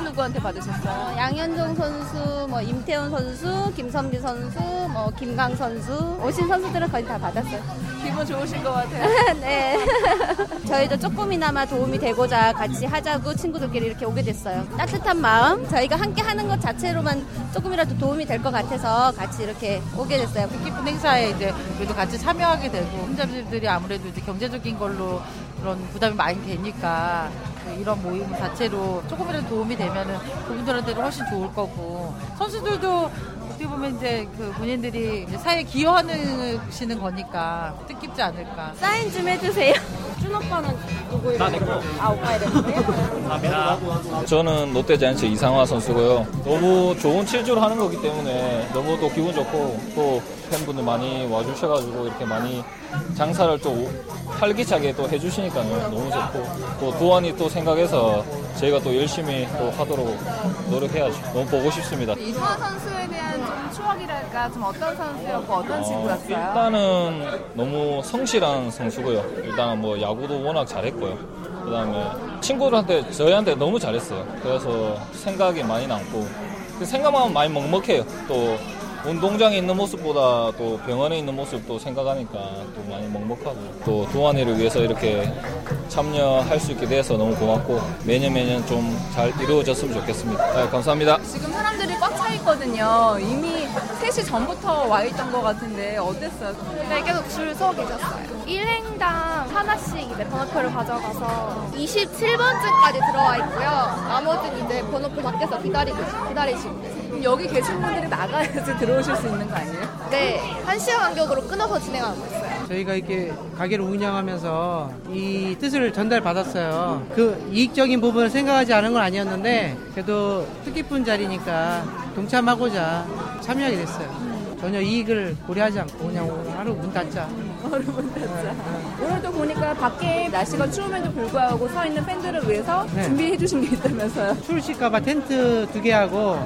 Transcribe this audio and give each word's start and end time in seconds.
누구누구한테 0.02 0.40
받으셨어요? 0.40 1.16
양현종 1.16 1.74
선수, 1.76 2.46
뭐 2.48 2.60
임태훈 2.60 3.10
선수, 3.10 3.72
김선비 3.74 4.18
선수, 4.18 4.58
뭐 4.60 5.10
김강 5.18 5.54
선수 5.56 5.92
오신 6.22 6.48
선수들은 6.48 6.90
거의 6.90 7.04
다 7.06 7.18
받았어요. 7.18 7.60
기분 8.02 8.26
좋으신 8.26 8.62
것 8.64 8.72
같아요. 8.72 9.34
네. 9.40 9.78
저희도 10.66 10.98
조금이나마 10.98 11.64
도움이 11.64 11.98
되고자 11.98 12.52
같이 12.52 12.84
하자고 12.84 13.34
친구들끼리 13.34 13.86
이렇게 13.86 14.04
오게 14.04 14.22
됐어요. 14.22 14.66
따뜻한 14.76 15.20
마음, 15.20 15.66
저희가 15.68 15.96
함께 15.96 16.20
하는 16.22 16.48
것 16.48 16.60
자체로만 16.60 17.24
조금이라도 17.54 17.96
도움이 17.98 18.26
될 18.26 18.42
것 18.42 18.50
같아서 18.50 19.12
같이 19.12 19.44
이렇게 19.44 19.80
오게 19.96 20.16
됐어요. 20.16 20.48
뜻깊은 20.48 20.84
행사에 20.88 21.30
이제 21.30 21.54
그래도 21.76 21.94
같이 21.94 22.18
참여하게 22.18 22.72
되고 22.72 22.86
혼자들이 23.04 23.68
아무래도 23.68 24.08
이제 24.08 24.20
경제적인 24.22 24.76
걸로 24.76 25.22
그런 25.60 25.78
부담이 25.92 26.16
많이 26.16 26.44
되니까 26.44 27.30
그 27.51 27.51
이런 27.78 28.02
모임 28.02 28.28
자체로 28.36 29.02
조금이라도 29.08 29.48
도움이 29.48 29.76
되면은 29.76 30.18
그분들한테도 30.46 31.00
훨씬 31.00 31.24
좋을 31.26 31.48
거고 31.52 32.14
선수들도 32.38 33.10
어떻게 33.62 33.66
보면 33.68 33.96
이제 33.96 34.28
그 34.36 34.52
본인들이 34.58 35.26
이제 35.28 35.38
사회에 35.38 35.62
기여하시는 35.62 37.00
거니까 37.00 37.74
뜻깊지 37.86 38.20
않을까. 38.20 38.72
사인 38.74 39.10
좀 39.12 39.28
해주세요. 39.28 39.74
준 40.20 40.34
오빠는 40.34 40.76
누구 41.10 41.32
이름으로? 41.32 41.80
아 42.00 42.08
오빠 42.10 42.36
이름으로요? 42.36 42.82
감사합니다. 42.82 44.26
저는 44.26 44.72
롯데자이언츠 44.72 45.26
이상화 45.26 45.64
선수고요. 45.66 46.26
너무 46.44 46.96
좋은 46.98 47.24
치즈로 47.24 47.60
하는 47.60 47.78
거기 47.78 48.00
때문에 48.02 48.68
너무 48.72 48.98
또 48.98 49.08
기분 49.10 49.32
좋고 49.32 49.80
또 49.94 50.22
팬분들 50.50 50.82
많이 50.82 51.26
와주셔가지고 51.30 52.06
이렇게 52.06 52.24
많이 52.24 52.64
장사를 53.16 53.58
또 53.60 53.88
활기차게 54.28 54.94
또 54.96 55.08
해주시니까요 55.08 55.88
너무 55.88 56.10
좋고 56.10 56.44
또 56.80 56.98
도안이 56.98 57.36
또 57.36 57.48
생각해서 57.48 58.24
저희가 58.56 58.78
또 58.80 58.96
열심히 58.96 59.46
또 59.58 59.70
하도록 59.70 60.16
노력해야죠. 60.70 61.20
너무 61.32 61.46
보고 61.46 61.70
싶습니다. 61.70 62.12
이두환 62.14 62.58
선수에 62.58 63.08
대한 63.08 63.44
좀 63.44 63.70
추억이랄까 63.74 64.50
좀 64.52 64.62
어떤 64.64 64.96
선수였고 64.96 65.52
어떤 65.52 65.80
어, 65.80 65.82
친구였어요? 65.82 66.28
일단은 66.28 67.40
너무 67.54 68.02
성실한 68.04 68.70
선수고요. 68.70 69.24
일단 69.44 69.80
뭐 69.80 70.00
야구도 70.00 70.42
워낙 70.44 70.64
잘했고요. 70.66 71.16
그다음에 71.64 72.04
친구들한테 72.40 73.10
저희한테 73.12 73.54
너무 73.54 73.78
잘했어요. 73.78 74.26
그래서 74.42 74.96
생각이 75.12 75.62
많이 75.62 75.86
남고 75.86 76.26
그 76.78 76.84
생각만 76.84 77.32
많이 77.32 77.52
먹먹해요. 77.52 78.04
또 78.26 78.58
운동장에 79.04 79.58
있는 79.58 79.76
모습보다 79.76 80.56
또 80.56 80.78
병원에 80.86 81.18
있는 81.18 81.34
모습도 81.34 81.78
생각하니까 81.78 82.32
또 82.74 82.82
많이 82.88 83.08
먹먹하고 83.08 83.56
또 83.84 84.06
도안이를 84.12 84.56
위해서 84.58 84.78
이렇게 84.80 85.32
참여할 85.88 86.60
수 86.60 86.70
있게 86.72 86.86
돼서 86.86 87.16
너무 87.16 87.34
고맙고 87.34 87.80
매년 88.04 88.32
매년 88.32 88.64
좀 88.66 88.92
잘 89.12 89.28
이루어졌으면 89.40 89.92
좋겠습니다. 89.94 90.52
네, 90.54 90.68
감사합니다. 90.70 91.18
지금 91.22 91.52
사람들이 91.52 91.94
꽉 91.98 92.16
차 92.16 92.28
있거든요. 92.34 93.16
이미 93.20 93.66
3시 94.00 94.26
전부터 94.26 94.86
와 94.86 95.02
있던 95.02 95.30
것 95.32 95.42
같은데 95.42 95.98
어땠어요? 95.98 96.54
네, 96.88 97.02
계속 97.02 97.28
줄 97.28 97.54
서 97.54 97.70
계셨어요. 97.72 98.24
1행당 98.46 99.02
하나씩 99.52 99.98
이제 100.12 100.24
번호표를 100.24 100.72
가져가서 100.72 101.70
27번째까지 101.74 103.06
들어와 103.10 103.36
있고요. 103.38 103.68
나머지는 104.08 104.64
이제 104.64 104.80
번호표 104.90 105.20
밖에서 105.22 105.60
기다리고, 105.60 105.98
기다리시고 106.28 106.80
계세요. 106.80 107.01
여기 107.22 107.46
계신 107.46 107.80
분들이 107.80 108.08
나가야지 108.08 108.76
들어오실 108.78 109.16
수 109.16 109.26
있는 109.28 109.48
거 109.48 109.54
아니에요? 109.54 110.08
네, 110.10 110.38
한 110.64 110.78
시간 110.78 111.00
간격으로 111.02 111.42
끊어서 111.42 111.78
진행하고 111.78 112.24
있어요. 112.26 112.66
저희가 112.68 112.94
이렇게 112.94 113.32
가게를 113.56 113.84
운영하면서 113.84 114.92
이 115.10 115.56
뜻을 115.60 115.92
전달받았어요. 115.92 117.06
그 117.14 117.48
이익적인 117.52 118.00
부분을 118.00 118.30
생각하지 118.30 118.72
않은 118.74 118.92
건 118.92 119.02
아니었는데 119.02 119.76
그래도 119.92 120.46
뜻깊은 120.64 121.04
자리니까 121.04 121.84
동참하고자 122.14 123.06
참여하게 123.40 123.76
됐어요. 123.76 124.31
전혀 124.62 124.80
이익을 124.80 125.36
고려하지 125.44 125.80
않고 125.80 126.06
그냥 126.06 126.54
하루 126.56 126.72
문 126.74 126.92
닫자. 126.92 127.28
하루 127.68 127.82
문 127.82 128.14
닫자. 128.14 128.54
오늘도 129.04 129.32
보니까 129.32 129.74
밖에 129.74 130.28
날씨가 130.28 130.70
추움에도 130.70 131.10
불구하고 131.10 131.66
서 131.66 131.84
있는 131.84 132.06
팬들을 132.06 132.48
위해서 132.48 132.86
네. 132.94 133.02
준비해 133.02 133.36
주신 133.36 133.60
게 133.60 133.74
있다면서요. 133.74 134.40
추울까봐 134.42 135.00
텐트 135.00 135.66
두 135.72 135.82
개 135.82 135.90
하고 135.90 136.38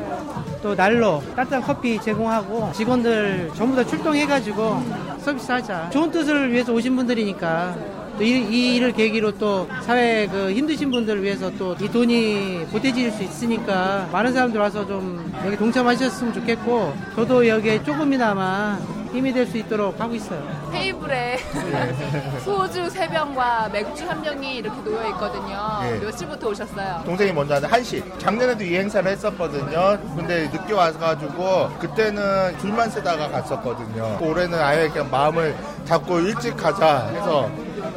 또 0.63 0.75
난로 0.75 1.23
따뜻한 1.37 1.61
커피 1.61 2.01
제공하고 2.01 2.73
직원들 2.73 3.51
전부 3.55 3.77
다 3.77 3.85
출동해가지고 3.85 4.83
서비스하자. 5.19 5.91
좋은 5.91 6.11
뜻을 6.11 6.51
위해서 6.53 6.73
오신 6.73 6.97
분들이니까 6.97 7.77
또 8.17 8.23
이, 8.25 8.31
이 8.31 8.77
일을 8.77 8.93
계기로 8.93 9.33
또 9.39 9.69
사회 9.83 10.27
그 10.27 10.51
힘드신 10.53 10.91
분들을 10.91 11.23
위해서 11.23 11.51
또 11.59 11.77
이 11.81 11.89
돈이 11.91 12.67
보태질 12.73 13.11
수 13.13 13.23
있으니까 13.23 14.09
많은 14.13 14.33
사람들 14.33 14.59
와서 14.61 14.87
좀 14.87 15.33
여기 15.45 15.57
동참하셨으면 15.57 16.33
좋겠고 16.35 16.95
저도 17.15 17.47
여기에 17.47 17.83
조금이나마 17.85 18.79
힘이 19.13 19.33
될 19.33 19.47
수 19.47 19.57
있도록 19.59 19.99
하고 20.01 20.15
있어요. 20.15 20.43
테이블에 20.73 21.39
소주 22.45 22.89
3병과 22.89 23.71
맥주 23.73 24.07
1병이 24.07 24.43
이렇게 24.57 24.83
놓여 24.83 25.09
있거든요. 25.11 25.79
네. 25.83 25.99
몇 26.01 26.17
시부터 26.19 26.49
오셨어요? 26.49 27.03
동생이 27.05 27.33
먼저 27.33 27.55
하는 27.55 27.69
1시. 27.69 28.19
작년에도 28.19 28.65
이 28.65 28.77
행사를 28.77 29.09
했었거든요. 29.11 29.99
근데 30.17 30.49
늦게 30.53 30.73
와가지고 30.75 31.71
그때는 31.79 32.59
줄만 32.61 32.91
쓰다가 32.91 33.29
갔었거든요. 33.29 34.19
올해는 34.21 34.59
아예 34.59 34.89
그냥 34.89 35.09
마음을 35.11 35.55
잡고 35.85 36.21
일찍 36.21 36.57
가자 36.57 37.07
해서 37.09 37.49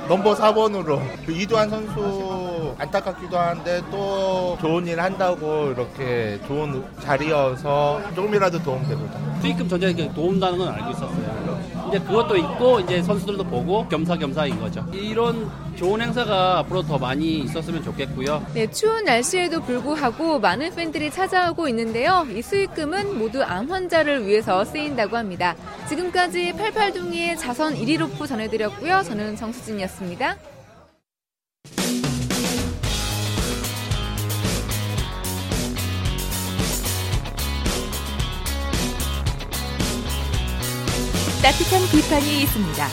넘버 0.08 0.36
4번으로 0.36 1.00
그 1.26 1.32
이두환 1.32 1.70
선수 1.70 2.76
안타깝기도 2.78 3.38
한데 3.38 3.82
또 3.92 4.58
좋은 4.62 4.88
일 4.88 5.00
한다고 5.00 5.72
이렇게 5.72 6.40
좋은 6.48 6.84
자리여서 7.02 8.02
조금이라도 8.16 8.62
도움되고자. 8.64 9.20
수익금 9.42 9.68
전쟁에 9.68 10.12
도움다는 10.14 10.58
건 10.58 10.70
알고 10.70 10.92
있었어요. 10.92 11.59
이제 11.90 12.00
그것도 12.00 12.38
있고 12.38 12.80
이제 12.82 13.02
선수들도 13.02 13.44
보고 13.46 13.88
겸사겸사인 13.88 14.60
거죠. 14.60 14.86
이런 14.94 15.50
좋은 15.76 16.02
행사가 16.02 16.60
앞으로 16.60 16.84
더 16.84 16.98
많이 16.98 17.40
있었으면 17.40 17.84
좋겠고요. 17.84 18.46
네, 18.54 18.70
추운 18.70 19.06
날씨에도 19.06 19.62
불구하고 19.62 20.40
많은 20.40 20.76
팬들이 20.76 21.10
찾아오고 21.10 21.68
있는데요. 21.70 22.28
이 22.32 22.42
수익금은 22.42 23.18
모두 23.18 23.44
암 23.44 23.72
환자를 23.72 24.28
위해서 24.28 24.64
쓰인다고 24.64 25.18
합니다. 25.18 25.56
지금까지 25.88 26.54
88둥이의 26.54 27.38
자선 27.40 27.74
1위 27.74 27.98
로프 27.98 28.28
전해드렸고요. 28.28 29.02
저는 29.04 29.36
정수진이었습니다. 29.36 30.38
따뜻한 41.42 41.80
비판이 41.90 42.42
있습니다. 42.44 42.86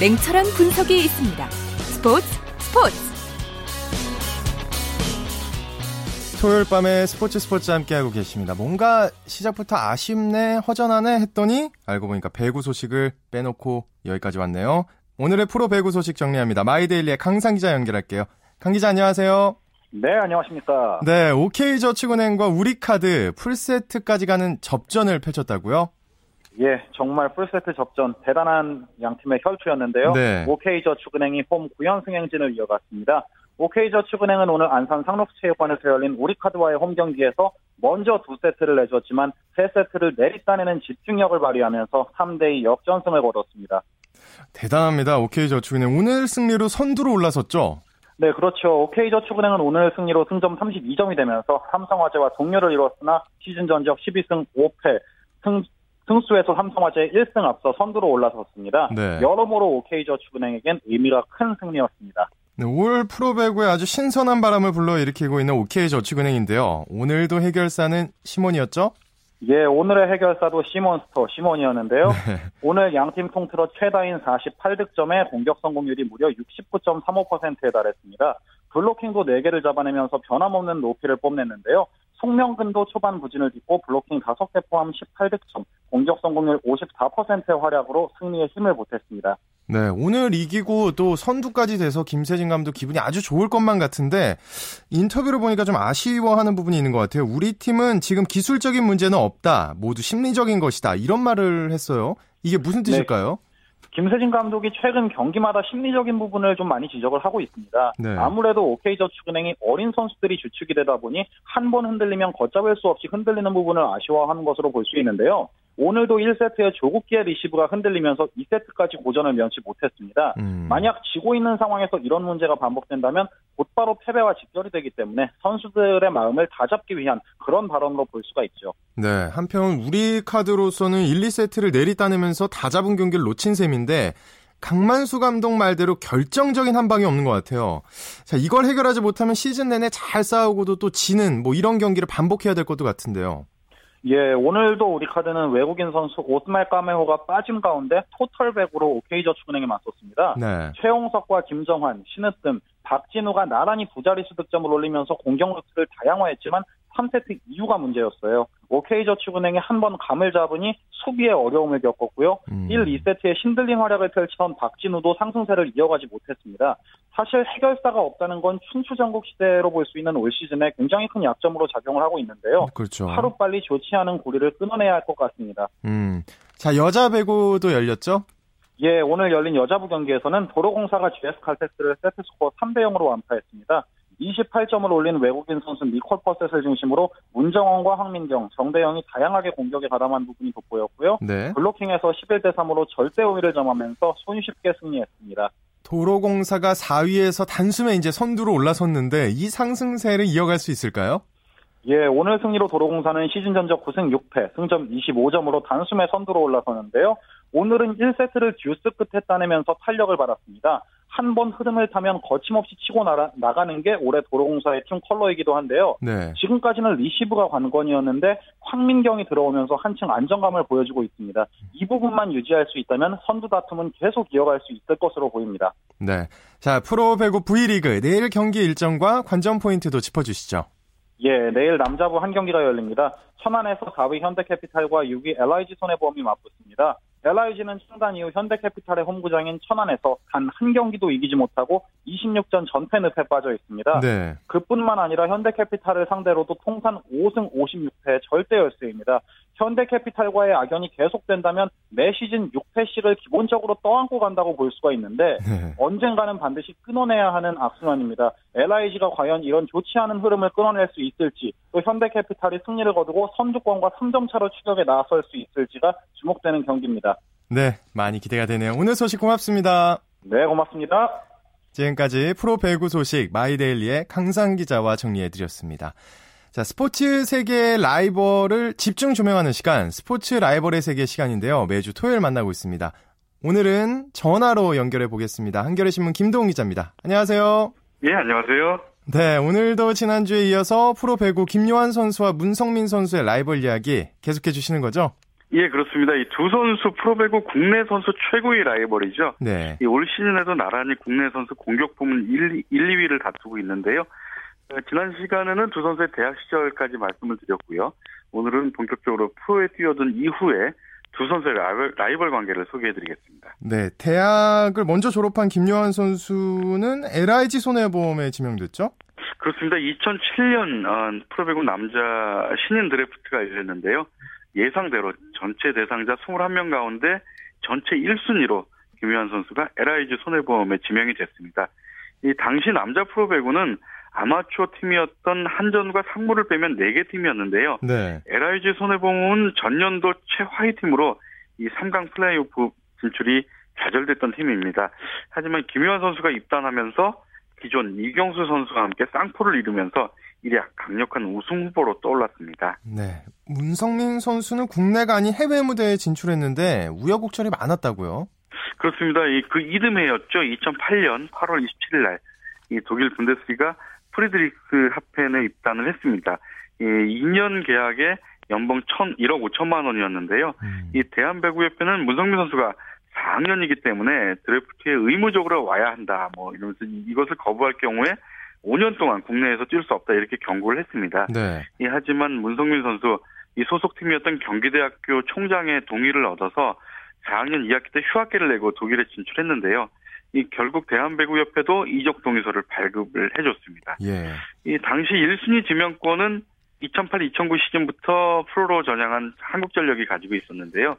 냉철한 0.00 0.44
분석이 0.56 1.04
있습니다. 1.04 1.50
스포츠 1.50 2.26
스포츠 2.58 2.96
토요일 6.40 6.64
밤에 6.68 7.06
스포츠 7.06 7.38
스포츠 7.38 7.70
함께하고 7.70 8.10
계십니다. 8.10 8.56
뭔가 8.56 9.08
시작부터 9.26 9.76
아쉽네, 9.76 10.56
허전하네 10.66 11.20
했더니 11.20 11.70
알고 11.86 12.08
보니까 12.08 12.28
배구 12.28 12.62
소식을 12.62 13.12
빼놓고 13.30 13.86
여기까지 14.06 14.38
왔네요. 14.38 14.86
오늘의 15.18 15.46
프로 15.46 15.68
배구 15.68 15.92
소식 15.92 16.16
정리합니다. 16.16 16.64
마이데일리의 16.64 17.18
강상 17.18 17.54
기자 17.54 17.72
연결할게요. 17.72 18.24
강 18.58 18.72
기자 18.72 18.88
안녕하세요. 18.88 19.54
네, 19.92 20.08
안녕하십니까. 20.20 21.00
네, 21.04 21.30
OK저축은행과 21.30 22.48
우리카드 22.48 23.30
풀세트까지 23.36 24.26
가는 24.26 24.58
접전을 24.60 25.20
펼쳤다고요? 25.20 25.90
예, 26.60 26.82
정말 26.92 27.34
풀세트 27.34 27.74
접전 27.74 28.14
대단한 28.24 28.86
양 29.00 29.16
팀의 29.18 29.40
혈투였는데요. 29.42 30.12
네. 30.12 30.44
OK저축은행이 30.46 31.44
홈 31.50 31.68
9연 31.78 32.04
승 32.04 32.14
행진을 32.14 32.54
이어갔습니다. 32.56 33.26
OK저축은행은 33.58 34.48
오늘 34.48 34.70
안산 34.70 35.04
상록체육관에서 35.04 35.80
열린 35.84 36.16
우리카드와의 36.18 36.78
홈 36.78 36.94
경기에서 36.94 37.52
먼저 37.80 38.22
두 38.26 38.36
세트를 38.40 38.76
내줬지만 38.76 39.32
세 39.56 39.68
세트를 39.74 40.14
내리따내는 40.16 40.80
집중력을 40.80 41.38
발휘하면서 41.38 42.10
3대2 42.16 42.64
역전승을 42.64 43.22
거뒀습니다. 43.22 43.82
대단합니다. 44.52 45.18
OK저축은행 45.18 45.96
오늘 45.96 46.28
승리로 46.28 46.68
선두로 46.68 47.12
올라섰죠? 47.12 47.82
네, 48.18 48.32
그렇죠. 48.32 48.82
OK저축은행은 48.82 49.60
오늘 49.60 49.92
승리로 49.96 50.26
승점 50.28 50.58
32점이 50.58 51.16
되면서 51.16 51.64
삼성화재와 51.72 52.30
동료를 52.36 52.72
이뤘으나 52.72 53.24
시즌 53.40 53.66
전적 53.66 53.98
12승 53.98 54.46
5패, 54.56 55.00
승, 55.42 55.62
승수에서 56.06 56.54
삼성화재 56.54 57.10
1승 57.10 57.38
앞서 57.44 57.74
선두로 57.78 58.08
올라섰습니다. 58.10 58.90
네. 58.94 59.20
여러모로 59.22 59.76
OK저축은행에겐 59.78 60.80
의미가 60.86 61.24
큰 61.28 61.54
승리였습니다. 61.60 62.28
네, 62.56 62.66
올 62.66 63.06
프로배구에 63.08 63.66
아주 63.66 63.86
신선한 63.86 64.40
바람을 64.40 64.72
불러일으키고 64.72 65.40
있는 65.40 65.54
OK저축은행인데요. 65.54 66.84
오늘도 66.90 67.40
해결사는 67.40 68.08
시몬이었죠? 68.24 68.92
예, 69.48 69.64
오늘의 69.64 70.12
해결사도 70.12 70.62
시몬스터 70.62 71.26
시몬이었는데요. 71.34 72.08
네. 72.08 72.36
오늘 72.62 72.94
양팀 72.94 73.30
통틀어 73.30 73.70
최다인 73.78 74.20
48득점에 74.20 75.30
공격 75.30 75.58
성공률이 75.60 76.04
무려 76.04 76.28
69.35%에 76.28 77.70
달했습니다. 77.72 78.38
블로킹도 78.70 79.24
4개를 79.24 79.62
잡아내면서 79.64 80.20
변함없는 80.28 80.80
높이를 80.80 81.16
뽐냈는데요. 81.16 81.86
송명근도 82.22 82.86
초반 82.86 83.20
부진을 83.20 83.50
딛고 83.50 83.82
블로킹 83.82 84.20
5개 84.20 84.62
포함 84.70 84.92
18득점, 84.92 85.64
공격 85.90 86.20
성공률 86.22 86.60
54%의 86.60 87.60
활약으로 87.60 88.10
승리에 88.18 88.46
힘을 88.54 88.74
보탰습니다. 88.76 89.36
네, 89.66 89.88
오늘 89.88 90.32
이기고 90.32 90.92
또 90.92 91.16
선두까지 91.16 91.78
돼서 91.78 92.04
김세진 92.04 92.48
감독 92.48 92.72
기분이 92.72 92.98
아주 92.98 93.22
좋을 93.22 93.48
것만 93.48 93.78
같은데 93.78 94.36
인터뷰를 94.90 95.40
보니까 95.40 95.64
좀 95.64 95.76
아쉬워하는 95.76 96.54
부분이 96.54 96.76
있는 96.76 96.92
것 96.92 96.98
같아요. 96.98 97.24
우리 97.24 97.52
팀은 97.54 98.00
지금 98.00 98.22
기술적인 98.24 98.84
문제는 98.84 99.18
없다. 99.18 99.74
모두 99.76 100.02
심리적인 100.02 100.60
것이다. 100.60 100.94
이런 100.94 101.20
말을 101.20 101.72
했어요. 101.72 102.14
이게 102.44 102.56
무슨 102.56 102.82
네. 102.82 102.92
뜻일까요? 102.92 103.38
네. 103.40 103.51
김세진 103.92 104.30
감독이 104.30 104.70
최근 104.80 105.08
경기마다 105.08 105.60
심리적인 105.70 106.18
부분을 106.18 106.56
좀 106.56 106.66
많이 106.68 106.88
지적을 106.88 107.18
하고 107.20 107.40
있습니다. 107.40 107.92
네. 107.98 108.16
아무래도 108.16 108.72
OK저축은행이 108.72 109.54
어린 109.60 109.92
선수들이 109.94 110.38
주축이 110.38 110.74
되다 110.74 110.96
보니 110.96 111.24
한 111.44 111.70
번 111.70 111.86
흔들리면 111.86 112.32
걷잡을 112.32 112.76
수 112.76 112.88
없이 112.88 113.06
흔들리는 113.10 113.52
부분을 113.52 113.82
아쉬워하는 113.82 114.44
것으로 114.44 114.70
볼 114.72 114.84
수 114.84 114.98
있는데요. 114.98 115.48
오늘도 115.76 116.18
1세트에 116.18 116.74
조국기의 116.74 117.24
리시브가 117.24 117.66
흔들리면서 117.66 118.28
2세트까지 118.38 119.02
고전을 119.02 119.32
면치 119.32 119.60
못했습니다. 119.64 120.34
음. 120.38 120.66
만약 120.68 121.00
지고 121.12 121.34
있는 121.34 121.56
상황에서 121.56 121.98
이런 121.98 122.24
문제가 122.24 122.54
반복된다면 122.56 123.26
곧바로 123.56 123.96
패배와 124.04 124.34
직결이 124.34 124.70
되기 124.70 124.90
때문에 124.90 125.30
선수들의 125.42 126.10
마음을 126.10 126.48
다잡기 126.52 126.96
위한 126.98 127.20
그런 127.38 127.68
발언으로 127.68 128.04
볼 128.06 128.22
수가 128.24 128.44
있죠. 128.44 128.72
네, 128.96 129.08
한편 129.32 129.80
우리 129.86 130.20
카드로서는 130.24 131.02
1, 131.02 131.20
2세트를 131.20 131.72
내리따내면서 131.72 132.48
다 132.48 132.68
잡은 132.68 132.96
경기를 132.96 133.24
놓친 133.24 133.54
셈인데 133.54 134.12
강만수 134.60 135.18
감독 135.18 135.52
말대로 135.56 135.96
결정적인 135.96 136.76
한 136.76 136.88
방이 136.88 137.04
없는 137.04 137.24
것 137.24 137.30
같아요. 137.30 137.82
자, 138.24 138.36
이걸 138.38 138.64
해결하지 138.64 139.00
못하면 139.00 139.34
시즌 139.34 139.68
내내 139.68 139.90
잘 139.90 140.22
싸우고도 140.22 140.76
또 140.76 140.90
지는 140.90 141.42
뭐 141.42 141.54
이런 141.54 141.78
경기를 141.78 142.06
반복해야 142.06 142.54
될 142.54 142.64
것도 142.64 142.84
같은데요. 142.84 143.46
예, 144.04 144.32
오늘도 144.32 144.94
우리 144.94 145.06
카드는 145.06 145.50
외국인 145.50 145.92
선수 145.92 146.22
오스멜 146.26 146.68
까메호가 146.68 147.24
빠진 147.24 147.60
가운데 147.60 148.02
토털 148.18 148.54
배구로 148.54 148.96
OK저축은행에 148.96 149.66
맞섰습니다. 149.66 150.34
네. 150.38 150.72
최홍석과 150.80 151.42
김정환, 151.42 152.02
신으뜸, 152.08 152.60
박진우가 152.82 153.44
나란히 153.44 153.86
두 153.90 154.00
자릿수 154.00 154.34
득점을 154.34 154.70
올리면서 154.70 155.14
공격 155.14 155.54
루트를 155.54 155.86
다양화했지만 156.02 156.62
3세트 156.96 157.38
이후가 157.48 157.78
문제였어요. 157.78 158.46
OK저축은행이 158.68 159.58
한 159.58 159.80
번 159.80 159.96
감을 159.98 160.32
잡으니 160.32 160.78
수비에 160.90 161.30
어려움을 161.30 161.80
겪었고요. 161.80 162.38
음. 162.52 162.68
1, 162.70 162.84
2세트에 162.84 163.36
신들린 163.42 163.78
활약을 163.78 164.10
펼치던 164.12 164.56
박진우도 164.56 165.16
상승세를 165.18 165.72
이어가지 165.76 166.06
못했습니다. 166.10 166.76
사실 167.14 167.44
해결사가 167.46 168.00
없다는 168.00 168.40
건 168.40 168.58
춘추전국 168.70 169.26
시대로 169.26 169.70
볼 169.70 169.84
수 169.84 169.98
있는 169.98 170.14
올 170.16 170.30
시즌에 170.32 170.70
굉장히 170.78 171.08
큰 171.08 171.24
약점으로 171.24 171.66
작용을 171.74 172.02
하고 172.02 172.18
있는데요. 172.20 172.66
그렇죠. 172.74 173.06
하루빨리 173.08 173.62
좋지 173.62 173.94
않은 173.96 174.18
고리를 174.18 174.48
끊어내야 174.58 174.94
할 174.94 175.02
것 175.04 175.16
같습니다. 175.16 175.68
음. 175.84 176.22
자, 176.56 176.76
여자 176.76 177.08
배구도 177.10 177.72
열렸죠? 177.72 178.22
예, 178.80 179.00
오늘 179.00 179.30
열린 179.32 179.54
여자부 179.56 179.88
경기에서는 179.88 180.48
도로공사가 180.54 181.10
GS 181.10 181.40
칼텍스를 181.40 181.96
세트스코어 182.02 182.50
3대 182.60 182.78
0으로 182.78 183.06
완파했습니다. 183.06 183.84
28점을 184.30 184.90
올린 184.90 185.16
외국인 185.16 185.60
선수 185.64 185.84
니콜 185.84 186.18
퍼셋을 186.24 186.62
중심으로 186.62 187.10
문정원과 187.32 187.98
황민경, 187.98 188.50
정대영이 188.54 189.02
다양하게 189.12 189.50
공격에 189.50 189.88
가담한 189.88 190.26
부분이 190.26 190.52
돋보였고요. 190.52 191.18
네. 191.22 191.52
블로킹에서 191.54 192.12
11대 192.12 192.54
3으로 192.54 192.86
절대 192.90 193.22
우위를 193.22 193.52
점하면서 193.52 194.14
손쉽게 194.24 194.72
승리했습니다. 194.80 195.50
도로공사가 195.84 196.72
4위에서 196.72 197.46
단숨에 197.46 197.94
이제 197.94 198.10
선두로 198.10 198.52
올라섰는데 198.52 199.30
이 199.30 199.48
상승세를 199.50 200.26
이어갈 200.26 200.58
수 200.58 200.70
있을까요? 200.70 201.22
예, 201.86 202.06
오늘 202.06 202.38
승리로 202.40 202.68
도로공사는 202.68 203.28
시즌 203.32 203.54
전적 203.54 203.84
9승 203.84 204.16
6패, 204.16 204.54
승점 204.54 204.88
25점으로 204.90 205.64
단숨에 205.64 206.06
선두로 206.12 206.40
올라섰는데요. 206.40 207.16
오늘은 207.52 207.96
1세트를 207.96 208.54
듀스 208.58 208.90
끝에 208.96 209.20
따내면서 209.26 209.76
탄력을 209.80 210.16
받았습니다. 210.16 210.84
한 211.14 211.34
번 211.34 211.50
흐름을 211.50 211.88
타면 211.88 212.22
거침없이 212.22 212.74
치고 212.76 213.04
나라, 213.04 213.30
나가는 213.36 213.82
게 213.82 213.94
올해 213.94 214.22
도로공사의 214.30 214.82
팀 214.88 214.98
컬러이기도 215.08 215.54
한데요. 215.54 215.96
네. 216.00 216.32
지금까지는 216.40 216.96
리시브가 216.96 217.48
관건이었는데 217.48 218.38
황민경이 218.60 219.26
들어오면서 219.28 219.74
한층 219.76 220.10
안정감을 220.10 220.64
보여주고 220.64 221.02
있습니다. 221.04 221.46
이 221.74 221.86
부분만 221.86 222.32
유지할 222.32 222.66
수 222.68 222.78
있다면 222.78 223.18
선두 223.26 223.48
다툼은 223.48 223.92
계속 223.98 224.32
이어갈 224.32 224.60
수 224.60 224.72
있을 224.72 224.96
것으로 224.96 225.28
보입니다. 225.30 225.74
네. 226.00 226.28
자, 226.60 226.80
프로 226.80 227.16
배구 227.16 227.44
V리그 227.44 228.00
내일 228.00 228.30
경기 228.30 228.64
일정과 228.64 229.22
관전 229.22 229.58
포인트도 229.58 230.00
짚어주시죠. 230.00 230.64
예, 231.24 231.28
내일 231.52 231.76
남자부 231.76 232.18
한 232.18 232.32
경기가 232.32 232.64
열립니다. 232.64 233.12
천안에서 233.42 233.92
4위 233.92 234.20
현대캐피탈과 234.20 235.04
6위 235.04 235.38
LIG 235.38 235.74
손해보험이 235.78 236.22
맞붙습니다. 236.22 236.98
LIG는 237.24 237.78
창단 237.88 238.16
이후 238.16 238.30
현대캐피탈의 238.34 239.04
홈구장인 239.04 239.60
천안에서 239.62 240.16
단 240.30 240.50
한 240.62 240.72
경기도 240.72 241.10
이기지 241.10 241.34
못하고 241.34 241.84
26전 242.06 242.66
전패 242.70 243.00
늪에 243.00 243.24
빠져 243.28 243.52
있습니다. 243.52 244.00
네. 244.00 244.34
그뿐만 244.46 244.98
아니라 244.98 245.28
현대캐피탈을 245.28 246.06
상대로도 246.08 246.56
통산 246.64 247.00
5승 247.12 247.52
56패 247.54 248.20
절대 248.28 248.56
열세입니다. 248.56 249.20
현대캐피탈과의 249.54 250.54
악연이 250.54 250.90
계속된다면 250.96 251.68
매 251.90 252.12
시즌 252.12 252.50
6패씩을 252.50 253.18
기본적으로 253.20 253.76
떠안고 253.82 254.18
간다고 254.18 254.56
볼 254.56 254.70
수가 254.72 254.92
있는데 254.92 255.38
네. 255.38 255.74
언젠가는 255.78 256.38
반드시 256.38 256.74
끊어내야 256.82 257.34
하는 257.34 257.54
악순환입니다. 257.58 258.32
LIG가 258.54 259.10
과연 259.10 259.42
이런 259.42 259.66
좋지 259.70 259.98
않은 259.98 260.20
흐름을 260.20 260.50
끊어낼 260.50 260.88
수 260.92 261.02
있을지 261.02 261.52
또 261.72 261.80
현대캐피탈이 261.84 262.58
승리를 262.64 262.92
거두고 262.94 263.30
선두권과 263.36 263.90
3점 263.90 264.30
차로 264.30 264.50
추격에 264.50 264.84
나설 264.84 265.22
수 265.30 265.36
있을지가 265.36 265.94
주목되는 266.14 266.64
경기입니다. 266.64 267.16
네, 267.50 267.72
많이 267.94 268.18
기대가 268.18 268.46
되네요. 268.46 268.72
오늘 268.76 268.94
소식 268.94 269.20
고맙습니다. 269.20 269.98
네, 270.24 270.46
고맙습니다. 270.46 271.10
지금까지 271.72 272.34
프로 272.36 272.56
배구 272.56 272.88
소식 272.88 273.32
마이데일리의 273.32 274.06
강산 274.08 274.56
기자와 274.56 274.96
정리해드렸습니다. 274.96 275.94
자, 276.52 276.64
스포츠 276.64 277.24
세계의 277.24 277.80
라이벌을 277.80 278.74
집중 278.74 279.14
조명하는 279.14 279.52
시간, 279.52 279.90
스포츠 279.90 280.34
라이벌의 280.34 280.82
세계 280.82 281.06
시간인데요. 281.06 281.64
매주 281.64 281.94
토요일 281.94 282.20
만나고 282.20 282.50
있습니다. 282.50 282.92
오늘은 283.42 284.08
전화로 284.12 284.76
연결해 284.76 285.06
보겠습니다. 285.06 285.64
한겨레 285.64 285.88
신문 285.90 286.12
김동훈 286.12 286.48
기자입니다. 286.48 286.92
안녕하세요. 287.04 287.72
예, 288.04 288.12
안녕하세요. 288.12 288.80
네, 289.14 289.36
오늘도 289.38 289.94
지난주에 289.94 290.42
이어서 290.50 290.92
프로 290.92 291.16
배구 291.16 291.46
김요한 291.46 291.90
선수와 291.90 292.34
문성민 292.34 292.86
선수의 292.86 293.24
라이벌 293.24 293.64
이야기 293.64 294.08
계속해 294.20 294.52
주시는 294.52 294.82
거죠? 294.82 295.12
예, 295.54 295.68
그렇습니다. 295.70 296.12
이 296.14 296.24
두 296.30 296.48
선수 296.50 296.92
프로배구 297.02 297.44
국내 297.44 297.84
선수 297.88 298.12
최고의 298.30 298.64
라이벌이죠. 298.64 299.34
네. 299.40 299.76
올 299.86 300.06
시즌에도 300.06 300.54
나란히 300.54 300.94
국내 300.96 301.28
선수 301.30 301.54
공격 301.54 301.96
부문 301.96 302.26
1, 302.28 302.64
1, 302.70 303.08
2위를 303.08 303.22
다투고 303.22 303.58
있는데요. 303.58 304.04
어, 304.70 304.80
지난 304.88 305.14
시간에는 305.20 305.70
두 305.70 305.82
선수의 305.82 306.08
대학 306.14 306.38
시절까지 306.40 306.96
말씀을 306.96 307.36
드렸고요. 307.38 307.92
오늘은 308.32 308.72
본격적으로 308.72 309.30
프로에 309.44 309.68
뛰어든 309.76 310.14
이후에 310.14 310.72
두 311.12 311.26
선수의 311.28 311.54
라이벌, 311.54 311.94
라이벌 311.96 312.30
관계를 312.30 312.66
소개해드리겠습니다. 312.70 313.54
네, 313.60 313.90
대학을 313.98 314.84
먼저 314.84 315.10
졸업한 315.10 315.48
김요한 315.48 315.92
선수는 315.92 317.04
LIG 317.04 317.60
손해보험에 317.60 318.30
지명됐죠? 318.30 318.90
그렇습니다. 319.38 319.76
2007년 319.76 320.86
어, 320.86 321.24
프로배구 321.30 321.62
남자 321.64 321.98
신인 322.66 322.88
드래프트가 322.88 323.38
열렸는데요. 323.38 324.06
예상대로 324.54 325.12
전체 325.38 325.72
대상자 325.72 326.14
21명 326.16 326.70
가운데 326.70 327.20
전체 327.62 327.96
1순위로 327.96 328.64
김요한 329.00 329.28
선수가 329.28 329.70
LIG 329.76 330.16
손해보험에 330.22 330.78
지명이 330.86 331.14
됐습니다. 331.14 331.68
이 332.24 332.32
당시 332.38 332.70
남자 332.70 333.04
프로배구는 333.04 333.78
아마추어 334.14 334.68
팀이었던 334.78 335.46
한전과 335.46 336.02
상무를 336.12 336.46
빼면 336.48 336.76
4개 336.76 337.08
팀이었는데요. 337.10 337.78
네. 337.82 338.20
LIG 338.26 338.74
손해보험은 338.78 339.54
전년도 339.56 340.12
최하위 340.36 340.74
팀으로 340.76 341.18
이 341.58 341.68
3강 341.68 342.12
플레이오프 342.14 342.70
진출이 343.00 343.46
좌절됐던 343.80 344.34
팀입니다. 344.36 344.90
하지만 345.30 345.64
김효환 345.66 346.00
선수가 346.00 346.30
입단하면서 346.30 347.22
기존 347.62 347.96
이경수 347.98 348.46
선수와 348.46 348.82
함께 348.82 349.06
쌍포를 349.12 349.58
이루면서 349.60 350.10
이리 350.42 350.58
강력한 350.76 351.24
우승 351.24 351.66
후보로 351.68 352.00
떠올랐습니다. 352.02 352.78
네. 352.84 353.22
문성민 353.46 354.20
선수는 354.20 354.66
국내가 354.66 355.14
아닌 355.14 355.32
해외 355.32 355.62
무대에 355.62 355.96
진출했는데 355.96 356.88
우여곡절이 356.90 357.50
많았다고요? 357.50 358.26
그렇습니다. 358.78 359.20
그 359.50 359.60
이듬해였죠. 359.60 360.40
2008년 360.40 361.30
8월 361.30 361.64
27일 361.64 362.02
날 362.02 362.18
이 362.72 362.80
독일 362.86 363.10
분데스리가 363.10 363.76
프리드리히스하펜에 364.12 365.44
입단을 365.44 365.88
했습니다. 365.88 366.38
이 366.80 366.84
2년 366.84 367.66
계약에 367.66 368.16
연봉 368.50 368.78
1 368.78 369.16
1억 369.16 369.42
5천만 369.42 369.86
원이었는데요. 369.86 370.54
음. 370.62 370.90
이 370.94 371.02
대한배구협회는 371.10 372.04
문성민 372.04 372.36
선수가 372.36 372.74
4학년이기 373.14 373.82
때문에 373.82 374.34
드래프트에 374.44 374.92
의무적으로 374.92 375.64
와야 375.64 375.90
한다. 375.90 376.30
뭐 376.34 376.54
이러면서 376.54 376.84
이것을 376.84 377.36
거부할 377.36 377.74
경우에 377.74 378.14
5년 378.64 378.96
동안 378.98 379.22
국내에서 379.22 379.64
뛸 379.64 379.82
수 379.84 379.94
없다 379.94 380.14
이렇게 380.14 380.36
경고를 380.36 380.80
했습니다. 380.80 381.26
네. 381.32 381.62
예, 381.80 381.86
하지만 381.86 382.32
문성민 382.32 382.82
선수 382.82 383.18
이 383.56 383.64
소속팀이었던 383.68 384.38
경기대학교 384.38 385.22
총장의 385.26 385.84
동의를 385.86 386.24
얻어서 386.24 386.76
4학년 387.26 387.66
2학기 387.68 387.92
때 387.92 388.00
휴학기를 388.12 388.48
내고 388.48 388.72
독일에 388.72 389.04
진출했는데요. 389.14 389.88
이 390.34 390.44
결국 390.50 390.86
대한배구협회도 390.86 391.86
이적 391.86 392.22
동의서를 392.22 392.62
발급을 392.68 393.30
해줬습니다. 393.38 393.96
예. 394.02 394.32
이 394.64 394.78
당시 394.82 395.12
1순위 395.12 395.66
지명권은 395.66 396.42
2008-2009 396.82 397.58
시즌부터 397.60 398.44
프로로 398.52 398.82
전향한 398.82 399.34
한국전력이 399.38 400.06
가지고 400.06 400.34
있었는데요. 400.34 400.96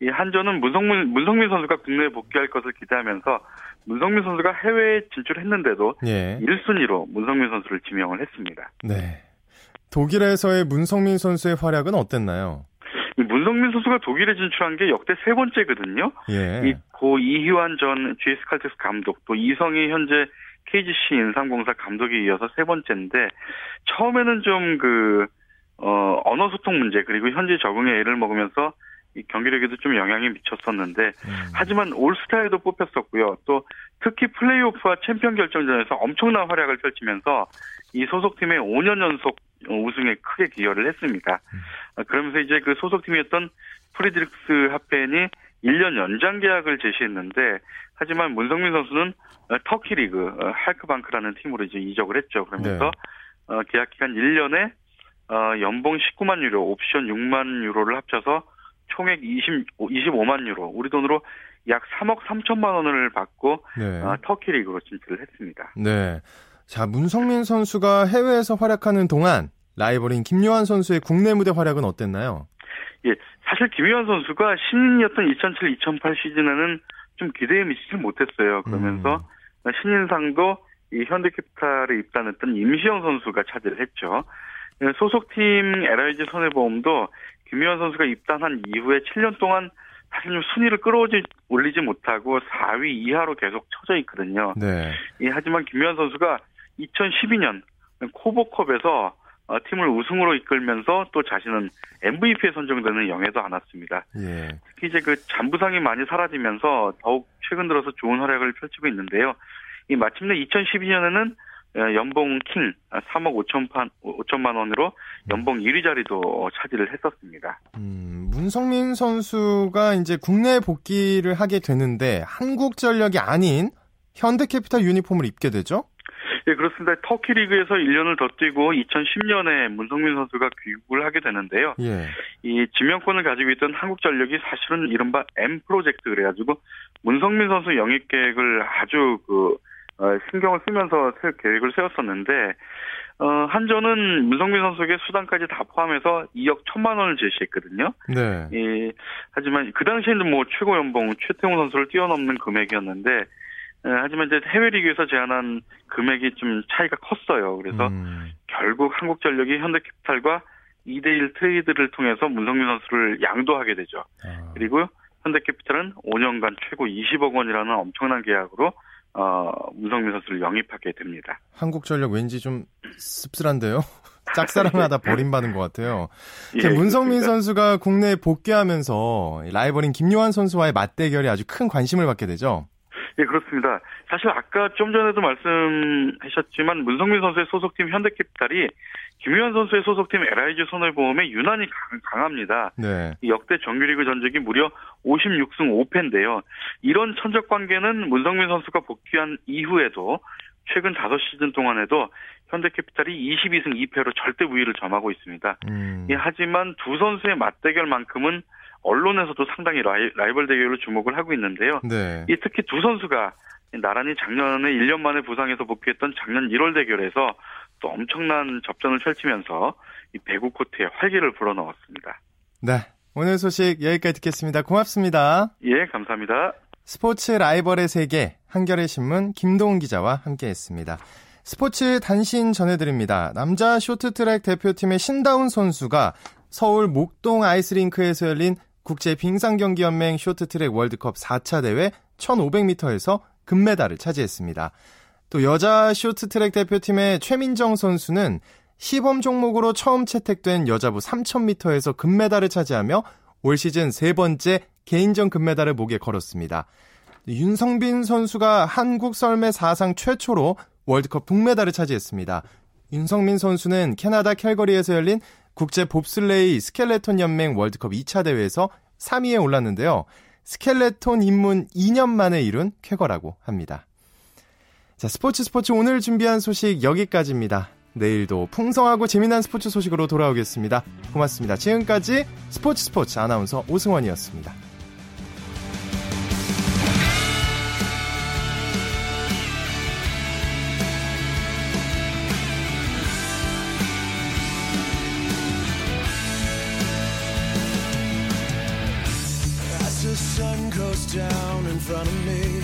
이 0.00 0.08
한전은 0.08 0.60
문성민, 0.60 1.08
문성민 1.08 1.48
선수가 1.48 1.78
국내에 1.78 2.08
복귀할 2.10 2.48
것을 2.48 2.72
기대하면서 2.72 3.40
문성민 3.86 4.22
선수가 4.22 4.52
해외에 4.52 5.00
진출했는데도 5.14 5.94
예. 6.06 6.38
1순위로 6.40 7.10
문성민 7.10 7.48
선수를 7.48 7.80
지명을 7.88 8.20
했습니다. 8.20 8.70
네. 8.84 9.22
독일에서의 9.90 10.64
문성민 10.64 11.18
선수의 11.18 11.56
활약은 11.56 11.94
어땠나요? 11.94 12.67
이 13.18 13.22
문성민 13.22 13.72
선수가 13.72 13.98
독일에 13.98 14.34
진출한 14.34 14.76
게 14.76 14.88
역대 14.88 15.14
세 15.24 15.34
번째거든요. 15.34 16.12
예. 16.30 16.68
이고 16.68 17.18
이희환 17.18 17.76
전 17.78 18.16
GS 18.22 18.44
칼텍스 18.46 18.76
감독 18.78 19.24
또 19.26 19.34
이성희 19.34 19.90
현재 19.90 20.26
KGC 20.66 21.14
인삼공사 21.14 21.72
감독에 21.74 22.22
이어서 22.24 22.48
세 22.56 22.64
번째인데 22.64 23.28
처음에는 23.86 24.42
좀 24.42 24.78
그 24.78 25.26
어, 25.78 26.20
언어 26.24 26.50
소통 26.50 26.78
문제 26.78 27.02
그리고 27.04 27.30
현지 27.30 27.56
적응에 27.60 27.90
애를 28.00 28.16
먹으면서 28.16 28.72
이 29.16 29.22
경기력에도 29.28 29.76
좀 29.76 29.96
영향이 29.96 30.28
미쳤었는데 30.30 31.02
음. 31.02 31.32
하지만 31.54 31.92
올스타에도 31.92 32.58
뽑혔었고요. 32.58 33.38
또 33.46 33.64
특히 34.00 34.26
플레이오프와 34.26 34.96
챔피언 35.06 35.34
결정전에서 35.36 35.94
엄청난 35.96 36.48
활약을 36.50 36.78
펼치면서 36.78 37.46
이 37.92 38.06
소속팀의 38.06 38.58
5년 38.58 39.00
연속 39.00 39.36
우승에 39.68 40.16
크게 40.16 40.46
기여를 40.54 40.88
했습니다. 40.88 41.40
음. 41.52 42.04
그러면서 42.04 42.38
이제 42.40 42.60
그 42.60 42.74
소속팀이었던 42.78 43.50
프리드리히스하펜이 43.94 45.28
1년 45.64 45.96
연장 45.96 46.38
계약을 46.38 46.78
제시했는데 46.78 47.58
하지만 47.94 48.32
문성민 48.32 48.72
선수는 48.72 49.12
터키 49.64 49.94
리그 49.94 50.28
어, 50.28 50.52
할크방크라는 50.54 51.34
팀으로 51.42 51.64
이제 51.64 51.78
이적을 51.78 52.16
했죠. 52.16 52.44
그러면서 52.44 52.90
네. 53.48 53.54
어, 53.54 53.62
계약 53.68 53.90
기간 53.90 54.14
1년에 54.14 54.72
어, 55.30 55.60
연봉 55.60 55.98
19만 55.98 56.42
유로, 56.42 56.70
옵션 56.70 57.06
6만 57.06 57.62
유로를 57.64 57.96
합쳐서 57.96 58.42
총액 58.88 59.22
20, 59.22 59.76
25만 59.78 60.46
유로, 60.46 60.66
우리 60.66 60.88
돈으로 60.88 61.20
약 61.68 61.82
3억 61.98 62.20
3천만 62.20 62.74
원을 62.74 63.10
받고 63.10 63.64
네. 63.78 64.00
어, 64.02 64.16
터키 64.22 64.52
리그로 64.52 64.80
진출을 64.80 65.20
했습니다. 65.20 65.72
네. 65.76 66.20
자, 66.68 66.86
문성민 66.86 67.44
선수가 67.44 68.04
해외에서 68.04 68.54
활약하는 68.54 69.08
동안 69.08 69.48
라이벌인 69.78 70.22
김요한 70.22 70.66
선수의 70.66 71.00
국내 71.00 71.32
무대 71.32 71.50
활약은 71.50 71.82
어땠나요? 71.82 72.46
예, 73.06 73.14
사실 73.44 73.70
김요한 73.70 74.04
선수가 74.04 74.56
신인이었던 74.68 75.34
2007-2008 75.34 76.14
시즌에는 76.22 76.80
좀 77.16 77.32
기대에 77.32 77.64
미치지 77.64 77.96
못했어요. 77.96 78.62
그러면서 78.64 79.24
음. 79.64 79.72
신인상도 79.80 80.58
이 80.92 81.04
현대캐피탈에 81.08 81.98
입단했던 82.00 82.54
임시영 82.54 83.00
선수가 83.00 83.44
차지를 83.50 83.80
했죠. 83.80 84.24
예, 84.82 84.92
소속팀 84.98 85.84
LIG 85.86 86.26
손해보험도 86.30 87.08
김효환 87.48 87.78
선수가 87.78 88.04
입단한 88.04 88.60
이후에 88.66 89.00
7년 89.00 89.38
동안 89.38 89.70
사실 90.10 90.32
좀 90.32 90.42
순위를 90.54 90.78
끌어올리지 90.78 91.26
올리지 91.48 91.80
못하고 91.80 92.40
4위 92.40 92.90
이하로 92.90 93.36
계속 93.36 93.66
쳐져 93.70 93.98
있거든요. 94.00 94.52
네. 94.58 94.92
예, 95.22 95.28
하지만 95.32 95.64
김효환 95.64 95.96
선수가 95.96 96.38
2012년 96.78 97.62
코보컵에서 98.12 99.14
어, 99.48 99.56
팀을 99.68 99.88
우승으로 99.88 100.34
이끌면서 100.34 101.06
또 101.12 101.22
자신은 101.22 101.70
MVP에 102.02 102.52
선정되는 102.52 103.08
영예도 103.08 103.40
안았습니다. 103.40 104.04
예. 104.18 104.48
특히 104.68 104.88
이제 104.88 105.00
그 105.00 105.16
잔부상이 105.26 105.80
많이 105.80 106.04
사라지면서 106.04 106.92
더욱 107.02 107.26
최근 107.48 107.66
들어서 107.66 107.90
좋은 107.96 108.20
활약을 108.20 108.52
펼치고 108.52 108.88
있는데요. 108.88 109.34
이 109.88 109.96
마침내 109.96 110.34
2012년에는 110.34 111.34
어, 111.76 111.94
연봉 111.94 112.38
킹 112.40 112.72
3억 112.90 113.46
5천 113.46 113.90
5천만 114.02 114.56
원으로 114.56 114.92
연봉 115.30 115.58
1위 115.58 115.82
자리도 115.82 116.50
차지를 116.54 116.92
했었습니다. 116.92 117.60
음, 117.76 118.28
문성민 118.30 118.94
선수가 118.94 119.94
이제 119.94 120.18
국내 120.20 120.60
복귀를 120.60 121.34
하게 121.34 121.58
되는데 121.58 122.22
한국 122.26 122.76
전력이 122.76 123.18
아닌 123.18 123.70
현대캐피탈 124.14 124.82
유니폼을 124.82 125.24
입게 125.24 125.50
되죠? 125.50 125.84
예, 126.48 126.54
그렇습니다. 126.54 126.94
터키 127.02 127.34
리그에서 127.34 127.74
1년을 127.74 128.18
더 128.18 128.26
뛰고 128.38 128.72
2010년에 128.72 129.68
문성민 129.68 130.14
선수가 130.14 130.48
귀국을 130.64 131.04
하게 131.04 131.20
되는데요. 131.20 131.74
예. 131.80 132.06
이 132.42 132.66
지명권을 132.76 133.22
가지고 133.22 133.50
있던 133.50 133.74
한국전력이 133.74 134.38
사실은 134.42 134.88
이른바 134.88 135.24
M 135.36 135.60
프로젝트 135.66 136.08
그래가지고 136.08 136.60
문성민 137.02 137.48
선수 137.48 137.76
영입 137.76 138.08
계획을 138.08 138.62
아주 138.62 139.18
그 139.26 139.56
어, 139.98 140.16
신경을 140.30 140.60
쓰면서 140.64 141.12
계획을 141.42 141.72
세웠었는데 141.74 142.54
어, 143.18 143.26
한전은 143.50 144.24
문성민 144.24 144.62
선수에게 144.62 144.96
수당까지 145.06 145.48
다 145.48 145.64
포함해서 145.64 146.28
2억 146.34 146.64
1천만 146.64 146.98
원을 146.98 147.16
제시했거든요. 147.16 147.92
네. 148.08 148.48
예, 148.54 148.92
하지만 149.32 149.72
그 149.74 149.84
당시에는 149.84 150.30
뭐 150.30 150.44
최고 150.58 150.76
연봉 150.76 151.12
최태웅 151.26 151.56
선수를 151.56 151.88
뛰어넘는 151.88 152.38
금액이었는데 152.38 153.10
에, 153.10 153.24
하지만 153.82 154.26
이제 154.26 154.40
해외 154.48 154.70
리그에서 154.70 155.06
제안한 155.06 155.62
금액이 155.88 156.34
좀 156.36 156.62
차이가 156.70 156.96
컸어요. 156.96 157.56
그래서 157.58 157.86
음. 157.88 158.32
결국 158.46 158.92
한국전력이 158.94 159.58
현대캐피탈과 159.58 160.42
2대1 160.86 161.38
트레이드를 161.38 161.90
통해서 161.90 162.28
문성민 162.28 162.66
선수를 162.66 163.22
양도하게 163.22 163.74
되죠. 163.74 164.04
아. 164.24 164.52
그리고 164.54 164.86
현대캐피탈은 165.22 165.94
5년간 166.04 166.56
최고 166.68 166.86
20억 166.86 167.34
원이라는 167.34 167.74
엄청난 167.74 168.22
계약으로 168.22 168.72
어, 169.14 169.50
문성민 169.74 170.12
선수를 170.12 170.40
영입하게 170.40 170.92
됩니다. 170.92 171.38
한국전력 171.54 172.12
왠지 172.12 172.40
좀 172.40 172.64
씁쓸한데요? 172.96 173.80
짝사랑하다 174.34 174.98
버림받은 175.02 175.52
것 175.52 175.60
같아요. 175.60 176.08
예, 176.62 176.68
문성민 176.68 177.20
그렇습니다. 177.20 177.26
선수가 177.26 177.76
국내에 177.78 178.16
복귀하면서 178.16 179.44
라이벌인 179.52 179.92
김요한 179.92 180.32
선수와의 180.32 180.72
맞대결이 180.72 181.28
아주 181.28 181.44
큰 181.46 181.68
관심을 181.68 182.06
받게 182.06 182.26
되죠. 182.26 182.68
예, 183.18 183.24
그렇습니다. 183.24 183.80
사실 184.08 184.28
아까 184.28 184.68
좀 184.76 184.92
전에도 184.92 185.20
말씀하셨지만 185.20 186.84
문성민 186.84 187.20
선수의 187.20 187.46
소속팀 187.50 187.88
현대캐피탈이 187.88 188.68
김유한 189.18 189.52
선수의 189.52 189.82
소속팀 189.82 190.22
LIG 190.22 190.66
손해보험에 190.70 191.28
유난히 191.30 191.66
강, 192.02 192.24
합니다 192.24 192.70
네. 192.76 193.12
역대 193.26 193.58
정규리그 193.58 194.04
전적이 194.04 194.38
무려 194.38 194.70
56승 195.04 195.90
5패인데요. 195.90 196.42
이런 196.82 197.16
천적 197.16 197.48
관계는 197.48 198.08
문성민 198.08 198.48
선수가 198.48 198.80
복귀한 198.80 199.38
이후에도 199.46 200.20
최근 200.72 200.94
5시즌 200.94 201.52
동안에도 201.54 202.08
현대캐피탈이 202.48 203.10
22승 203.10 203.74
2패로 203.74 204.12
절대 204.16 204.44
우위를 204.44 204.74
점하고 204.74 205.10
있습니다. 205.10 205.56
음. 205.68 206.06
예, 206.10 206.14
하지만 206.14 206.74
두 206.84 206.96
선수의 206.98 207.36
맞대결만큼은 207.36 208.42
언론에서도 208.82 209.44
상당히 209.56 209.82
라이, 209.82 210.10
라이벌 210.14 210.46
대결로 210.46 210.76
주목을 210.78 211.16
하고 211.16 211.32
있는데요. 211.32 211.80
네. 211.84 212.24
이 212.28 212.36
특히 212.42 212.62
두 212.66 212.80
선수가 212.80 213.32
나란히 213.82 214.14
작년에 214.18 214.70
1년 214.70 215.00
만에 215.00 215.20
부상에서 215.20 215.64
복귀했던 215.64 216.14
작년 216.18 216.48
1월 216.48 216.74
대결에서 216.74 217.34
또 217.80 217.88
엄청난 217.88 218.60
접전을 218.64 218.98
펼치면서 218.98 219.74
이 220.14 220.18
배구 220.18 220.50
코트에 220.50 220.86
활기를 220.92 221.32
불어넣었습니다. 221.32 222.20
네. 222.62 222.72
오늘 223.14 223.36
소식 223.38 223.82
여기까지 223.82 224.14
듣겠습니다. 224.14 224.62
고맙습니다. 224.62 225.50
예, 225.64 225.86
감사합니다. 225.86 226.52
스포츠 226.84 227.32
라이벌의 227.32 227.88
세계 227.88 228.36
한겨레 228.46 228.86
신문 228.86 229.32
김동훈 229.32 229.78
기자와 229.78 230.22
함께했습니다. 230.24 230.98
스포츠 231.44 232.00
단신 232.00 232.52
전해드립니다. 232.52 233.32
남자 233.34 233.78
쇼트트랙 233.78 234.42
대표팀의 234.42 234.98
신다운 234.98 235.48
선수가 235.48 236.14
서울 236.50 236.88
목동 236.88 237.42
아이스링크에서 237.42 238.28
열린 238.28 238.54
국제 238.88 239.14
빙상경기연맹 239.14 240.16
쇼트트랙 240.16 240.74
월드컵 240.74 241.16
4차 241.16 241.60
대회 241.60 241.92
1500m에서 242.16 243.20
금메달을 243.44 243.98
차지했습니다. 243.98 244.70
또 245.28 245.42
여자 245.42 245.92
쇼트트랙 245.92 246.52
대표팀의 246.52 247.20
최민정 247.20 247.76
선수는 247.76 248.40
시범 248.78 249.20
종목으로 249.20 249.74
처음 249.74 250.06
채택된 250.06 250.68
여자부 250.68 251.00
3000m에서 251.00 251.98
금메달을 251.98 252.48
차지하며 252.48 253.02
올 253.42 253.58
시즌 253.58 253.90
세 253.90 254.14
번째 254.14 254.60
개인전 254.86 255.28
금메달을 255.28 255.74
목에 255.74 255.98
걸었습니다. 255.98 256.64
윤성빈 257.28 258.04
선수가 258.04 258.64
한국 258.64 259.14
썰매 259.14 259.52
사상 259.52 259.96
최초로 259.96 260.56
월드컵 260.86 261.26
동메달을 261.26 261.72
차지했습니다. 261.72 262.42
윤성민 262.94 263.36
선수는 263.36 263.96
캐나다 263.96 264.32
캘거리에서 264.32 264.94
열린 264.94 265.20
국제 265.58 265.84
봅슬레이 265.84 266.60
스켈레톤 266.60 267.18
연맹 267.18 267.58
월드컵 267.58 267.90
2차 267.90 268.22
대회에서 268.22 268.70
3위에 268.98 269.42
올랐는데요. 269.42 270.04
스켈레톤 270.44 271.24
입문 271.24 271.66
2년 271.74 272.10
만에 272.10 272.40
이룬 272.42 272.70
쾌거라고 272.80 273.34
합니다. 273.42 273.84
자, 274.96 275.08
스포츠 275.08 275.42
스포츠 275.42 275.72
오늘 275.72 276.00
준비한 276.00 276.38
소식 276.38 276.84
여기까지입니다. 276.84 277.70
내일도 277.92 278.46
풍성하고 278.52 279.08
재미난 279.08 279.42
스포츠 279.42 279.68
소식으로 279.68 280.06
돌아오겠습니다. 280.06 280.84
고맙습니다. 281.12 281.56
지금까지 281.56 282.24
스포츠 282.50 282.84
스포츠 282.84 283.18
아나운서 283.18 283.64
오승원이었습니다. 283.68 284.67
Front 301.88 302.06
of 302.06 302.26
me. 302.26 302.62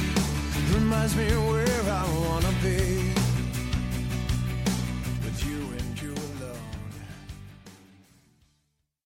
Reminds 0.75 1.16
me 1.16 1.33